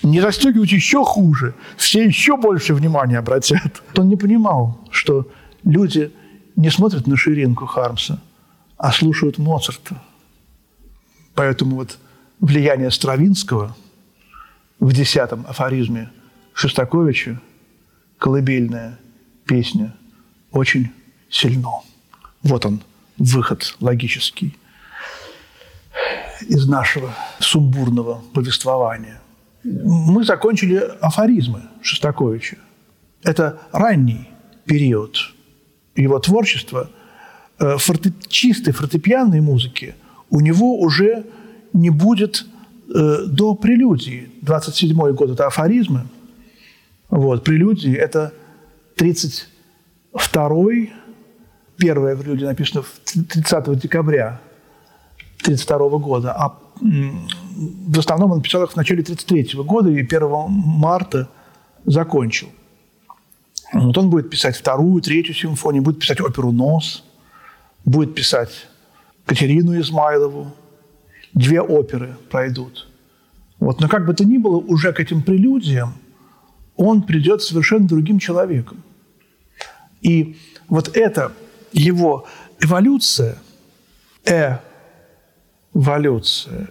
не 0.03 0.21
застегивать 0.21 0.73
еще 0.73 1.05
хуже, 1.05 1.55
все 1.77 2.05
еще 2.05 2.37
больше 2.37 2.75
внимания 2.75 3.19
обратят. 3.19 3.83
Он 3.97 4.09
не 4.09 4.17
понимал, 4.17 4.81
что 4.91 5.29
люди 5.65 6.13
не 6.57 6.71
смотрят 6.71 7.07
на 7.07 7.17
ширинку 7.17 7.67
Хармса, 7.67 8.21
а 8.77 8.93
слушают 8.93 9.39
Моцарта. 9.39 10.01
Поэтому 11.35 11.77
вот 11.77 11.99
влияние 12.41 12.91
Стравинского 12.91 13.77
в 14.79 14.93
десятом 14.93 15.45
афоризме 15.47 16.11
Шостаковича, 16.55 17.41
колыбельная 18.19 18.99
песня, 19.47 19.95
очень 20.53 20.91
сильно. 21.29 21.69
Вот 22.43 22.67
он, 22.67 22.83
выход 23.19 23.77
логический 23.81 24.57
из 26.49 26.67
нашего 26.67 27.15
сумбурного 27.39 28.23
повествования– 28.33 29.21
мы 29.63 30.25
закончили 30.25 30.77
афоризмы 31.01 31.63
Шостаковича. 31.83 32.57
Это 33.23 33.59
ранний 33.73 34.29
период 34.65 35.17
его 35.97 36.19
творчества. 36.19 36.91
Э, 37.59 37.77
форте... 37.77 38.13
Чистой 38.29 38.73
фортепианной 38.73 39.41
музыки 39.41 39.95
у 40.31 40.41
него 40.41 40.81
уже 40.81 41.27
не 41.73 41.91
будет 41.91 42.47
э, 42.95 43.27
до 43.27 43.55
прелюдии. 43.55 44.31
27-й 44.43 45.13
год– 45.13 45.31
это 45.33 45.47
афоризмы. 45.47 46.07
Вот, 47.11 47.45
прелюдии– 47.45 47.95
это 47.97 48.33
32-й, 49.01 50.93
первая 51.77 52.17
прелюдия 52.17 52.49
написана 52.49 52.85
30 53.05 53.81
декабря 53.81 54.41
1932 55.43 55.99
года, 55.99 56.33
а 56.33 56.59
в 56.81 57.99
основном 57.99 58.33
он 58.33 58.39
написал 58.39 58.63
их 58.65 58.73
в 58.73 58.77
начале 58.77 59.03
1933 59.03 59.63
года 59.65 59.91
и 59.91 60.01
1 60.01 60.29
марта 60.49 61.29
закончил. 61.87 62.49
Вот 63.73 63.97
он 63.97 64.11
будет 64.11 64.31
писать 64.31 64.57
вторую, 64.57 65.01
третью 65.01 65.35
симфонию, 65.35 65.83
будет 65.83 66.01
писать 66.01 66.21
оперу 66.21 66.53
«Нос», 66.53 67.05
будет 67.85 68.15
писать 68.15 68.69
Катерину 69.25 69.79
Измайлову. 69.81 70.53
Две 71.33 71.61
оперы 71.61 72.17
пройдут. 72.31 72.89
Вот. 73.61 73.81
Но 73.81 73.89
как 73.89 74.05
бы 74.07 74.15
то 74.15 74.25
ни 74.25 74.39
было, 74.39 74.57
уже 74.57 74.93
к 74.93 75.01
этим 75.01 75.23
прелюдиям 75.23 75.95
он 76.77 77.03
придет 77.03 77.43
совершенно 77.43 77.87
другим 77.87 78.19
человеком. 78.19 78.83
И 80.01 80.37
вот 80.69 80.97
эта 80.97 81.33
его 81.73 82.27
эволюция, 82.61 83.39
эволюция, 85.75 86.69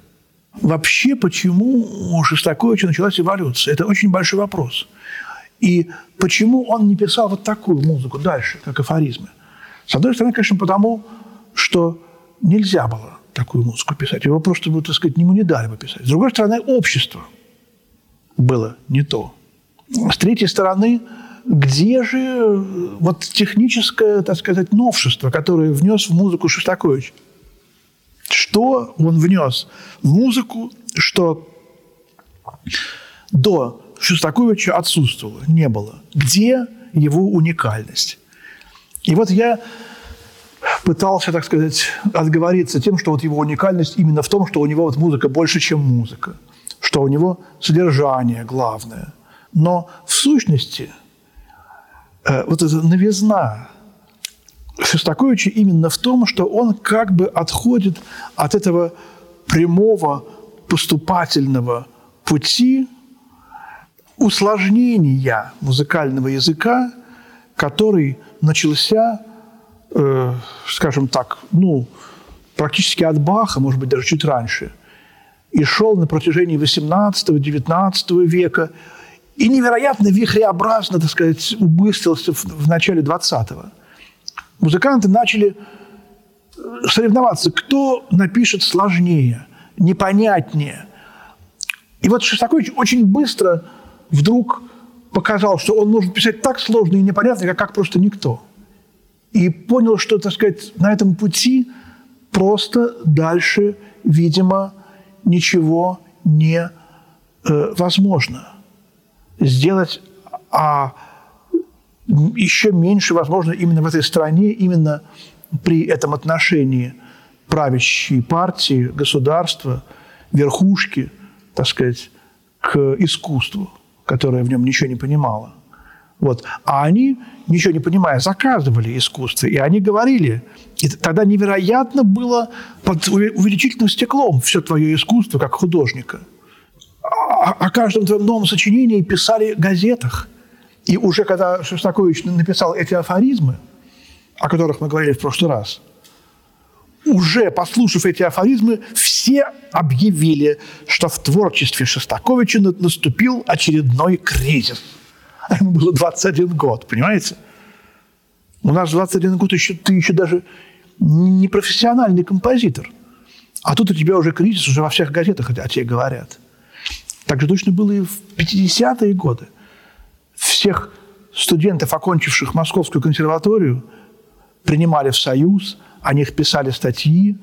Вообще, 0.62 1.16
почему 1.16 2.18
у 2.18 2.24
Шостаковича 2.24 2.88
началась 2.88 3.20
эволюция? 3.20 3.74
Это 3.74 3.86
очень 3.86 4.10
большой 4.10 4.40
вопрос. 4.40 4.88
И 5.60 5.90
почему 6.18 6.64
он 6.64 6.88
не 6.88 6.96
писал 6.96 7.30
вот 7.30 7.44
такую 7.44 7.82
музыку 7.82 8.18
дальше, 8.18 8.60
как 8.64 8.80
афоризмы? 8.80 9.30
С 9.86 9.96
одной 9.96 10.14
стороны, 10.14 10.34
конечно, 10.34 10.58
потому, 10.58 11.04
что 11.54 12.02
нельзя 12.42 12.88
было 12.88 13.20
такую 13.34 13.64
музыку 13.64 13.96
писать. 13.96 14.26
Его 14.26 14.40
просто, 14.40 14.72
так 14.82 14.96
сказать, 14.96 15.18
ему 15.18 15.34
не 15.34 15.44
дали 15.44 15.68
бы 15.68 15.78
писать. 15.78 16.06
С 16.06 16.10
другой 16.10 16.32
стороны, 16.32 16.60
общество 16.60 17.22
было 18.38 18.78
не 18.88 19.04
то. 19.04 19.34
С 20.12 20.18
третьей 20.18 20.48
стороны, 20.48 21.02
где 21.50 22.04
же 22.04 22.56
вот 23.00 23.22
техническое, 23.22 24.22
так 24.22 24.38
сказать, 24.38 24.72
новшество, 24.72 25.32
которое 25.32 25.74
внес 25.74 26.08
в 26.08 26.14
музыку 26.14 26.48
Шостакович? 26.48 27.12
Что 28.30 28.94
он 29.00 29.18
внес 29.18 29.68
в 30.04 30.14
музыку, 30.14 30.72
что 30.94 31.50
до 33.32 33.82
Шостаковича 34.00 34.78
отсутствовало, 34.78 35.42
не 35.48 35.68
было? 35.70 36.04
Где 36.14 36.68
его 36.94 37.28
уникальность? 37.28 38.20
И 39.02 39.16
вот 39.16 39.32
я 39.32 39.60
пытался, 40.84 41.32
так 41.32 41.44
сказать, 41.46 41.88
отговориться 42.14 42.80
тем, 42.80 43.00
что 43.00 43.10
вот 43.10 43.24
его 43.24 43.40
уникальность 43.40 43.96
именно 43.98 44.22
в 44.22 44.30
том, 44.30 44.46
что 44.46 44.60
у 44.60 44.68
него 44.68 44.84
вот 44.84 44.98
музыка 44.98 45.30
больше, 45.30 45.60
чем 45.60 45.80
музыка, 45.80 46.36
что 46.80 47.02
у 47.02 47.08
него 47.08 47.40
содержание 47.60 48.44
главное. 48.44 49.14
Но 49.52 49.90
в 50.06 50.14
сущности 50.14 50.92
э, 50.92 51.09
вот 52.26 52.62
эта 52.62 52.76
новизна 52.82 53.70
Шостаковича 54.82 55.50
именно 55.50 55.90
в 55.90 55.98
том, 55.98 56.26
что 56.26 56.46
он 56.46 56.74
как 56.74 57.12
бы 57.12 57.26
отходит 57.26 57.98
от 58.36 58.56
этого 58.56 58.94
прямого 59.48 60.26
поступательного 60.68 61.88
пути 62.24 62.88
усложнения 64.18 65.54
музыкального 65.62 66.28
языка, 66.28 66.92
который 67.56 68.18
начался 68.42 69.20
э, 69.92 70.34
скажем 70.68 71.08
так, 71.08 71.40
ну, 71.52 71.88
практически 72.56 73.04
от 73.04 73.20
Баха, 73.20 73.60
может 73.60 73.80
быть, 73.80 73.90
даже 73.90 74.06
чуть 74.06 74.26
раньше, 74.26 74.72
и 75.52 75.64
шел 75.64 75.96
на 75.96 76.08
протяжении 76.08 76.58
XVIII-XIX 76.58 78.26
века, 78.26 78.72
и 79.40 79.48
невероятно 79.48 80.10
вихреобразно, 80.10 81.00
так 81.00 81.10
сказать, 81.10 81.56
убыстрился 81.60 82.34
в, 82.34 82.44
в 82.46 82.68
начале 82.68 83.02
XX. 83.02 83.70
Музыканты 84.60 85.08
начали 85.08 85.56
э, 86.58 86.62
соревноваться, 86.88 87.52
кто 87.52 88.06
напишет 88.12 88.62
сложнее, 88.64 89.48
непонятнее. 89.78 90.86
И 92.02 92.10
вот 92.10 92.24
Шостакович 92.24 92.72
очень 92.76 93.06
быстро 93.06 93.64
вдруг 94.12 94.62
показал, 95.12 95.58
что 95.58 95.74
он 95.74 95.90
может 95.90 96.14
писать 96.14 96.42
так 96.42 96.60
сложно 96.60 96.98
и 96.98 97.02
непонятно, 97.02 97.48
как, 97.48 97.58
как 97.58 97.74
просто 97.74 98.00
никто– 98.00 98.44
и 99.32 99.50
понял, 99.50 99.98
что, 99.98 100.18
так 100.18 100.34
сказать, 100.34 100.74
на 100.78 100.92
этом 100.92 101.16
пути 101.16 101.70
просто 102.32 102.96
дальше, 103.06 103.78
видимо, 104.04 104.74
ничего 105.24 106.00
не 106.24 106.58
э, 106.58 107.74
возможно. 107.78 108.48
Сделать, 109.40 110.02
а 110.52 110.94
еще 112.08 112.72
меньше 112.72 113.14
возможно 113.14 113.52
именно 113.52 113.82
в 113.82 113.88
этой 113.88 114.04
стране, 114.04 114.52
именно 114.52 115.02
при 115.64 115.82
этом 115.82 116.14
отношении 116.14 116.94
правящей 117.48 118.22
партии, 118.22 118.92
государства, 118.94 119.84
верхушки, 120.32 121.12
так 121.56 121.68
сказать, 121.68 122.12
к 122.60 122.96
искусству, 123.00 123.70
которое 124.06 124.44
в 124.44 124.50
нем 124.50 124.64
ничего 124.64 124.90
не 124.90 124.96
понимало. 124.96 125.54
Вот. 126.20 126.44
А 126.66 126.84
они, 126.84 127.18
ничего 127.48 127.74
не 127.74 127.80
понимая, 127.80 128.20
заказывали 128.20 128.98
искусство. 128.98 129.48
И 129.48 129.56
они 129.56 129.80
говорили, 129.80 130.44
и 130.78 130.90
тогда 130.90 131.26
невероятно 131.26 132.04
было 132.04 132.50
под 132.84 133.08
увеличительным 133.08 133.88
стеклом 133.88 134.42
все 134.42 134.62
твое 134.62 134.94
искусство 134.94 135.40
как 135.40 135.54
художника. 135.54 136.20
О, 137.50 137.66
о 137.66 137.70
каждом 137.72 138.06
твоем 138.06 138.26
новом 138.26 138.46
сочинении 138.46 139.02
писали 139.02 139.56
в 139.56 139.60
газетах. 139.60 140.28
И 140.86 140.98
уже 140.98 141.24
когда 141.24 141.64
Шостакович 141.64 142.24
написал 142.26 142.76
эти 142.76 142.94
афоризмы, 142.94 143.56
о 144.40 144.50
которых 144.50 144.82
мы 144.82 144.88
говорили 144.88 145.14
в 145.14 145.20
прошлый 145.20 145.50
раз, 145.50 145.82
уже 147.06 147.50
послушав 147.50 148.06
эти 148.06 148.22
афоризмы, 148.24 148.82
все 148.94 149.46
объявили, 149.72 150.60
что 150.86 151.08
в 151.08 151.18
творчестве 151.24 151.86
Шостаковича 151.86 152.60
наступил 152.60 153.44
очередной 153.48 154.18
кризис– 154.18 154.84
ему 155.60 155.72
было 155.72 155.94
21 155.94 156.48
год, 156.50 156.88
понимаете? 156.88 157.36
У 158.62 158.72
нас 158.72 158.92
21 158.92 159.38
год 159.38 159.54
еще, 159.54 159.74
ты 159.74 159.94
еще 159.94 160.14
даже 160.14 160.44
не 161.00 161.48
профессиональный 161.48 162.24
композитор. 162.24 162.92
А 163.64 163.76
тут 163.76 163.90
у 163.90 163.94
тебя 163.96 164.18
уже 164.18 164.34
кризис, 164.34 164.68
уже 164.68 164.82
во 164.82 164.90
всех 164.90 165.12
газетах 165.12 165.50
о 165.50 165.68
тебе 165.68 165.86
говорят. 165.86 166.38
Так 167.30 167.42
же 167.42 167.48
точно 167.48 167.72
было 167.72 167.92
и 167.92 168.02
в 168.02 168.20
50-е 168.38 169.14
годы. 169.14 169.48
Всех 170.34 170.92
студентов, 171.32 171.94
окончивших 171.94 172.56
Московскую 172.56 173.04
консерваторию, 173.04 173.84
принимали 174.64 175.12
в 175.12 175.16
Союз, 175.16 175.78
о 176.02 176.16
них 176.16 176.36
писали 176.36 176.72
статьи 176.72 177.38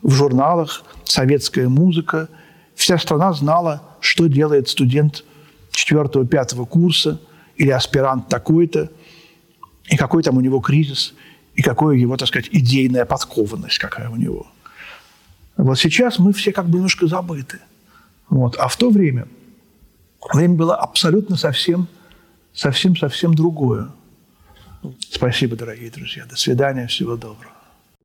в 0.00 0.12
журналах 0.12 0.84
«Советская 1.02 1.68
музыка». 1.68 2.28
Вся 2.76 2.98
страна 2.98 3.32
знала, 3.32 3.82
что 3.98 4.28
делает 4.28 4.68
студент 4.68 5.24
4-5 5.72 6.66
курса– 6.66 7.20
или 7.56 7.70
аспирант 7.70 8.28
такой-то, 8.28 8.90
и 9.86 9.96
какой 9.96 10.22
там 10.22 10.36
у 10.36 10.40
него 10.40 10.60
кризис, 10.60 11.14
и 11.54 11.62
какая 11.62 11.96
его, 11.96 12.16
так 12.16 12.28
сказать, 12.28 12.48
идейная 12.52 13.04
подкованность 13.04 13.78
какая 13.78 14.08
у 14.08 14.16
него. 14.16 14.46
Вот 15.56 15.78
сейчас 15.78 16.18
мы 16.20 16.32
все 16.32 16.52
как 16.52 16.66
бы 16.68 16.76
немножко 16.76 17.08
забыты. 17.08 17.58
Вот. 18.32 18.56
А 18.56 18.66
в 18.68 18.76
то 18.78 18.88
время 18.88 19.28
время 20.32 20.54
было 20.54 20.74
абсолютно 20.74 21.36
совсем, 21.36 21.86
совсем, 22.54 22.96
совсем 22.96 23.34
другое. 23.34 23.90
Спасибо, 25.10 25.54
дорогие 25.54 25.90
друзья. 25.90 26.24
До 26.24 26.36
свидания. 26.36 26.86
Всего 26.86 27.16
доброго. 27.16 27.52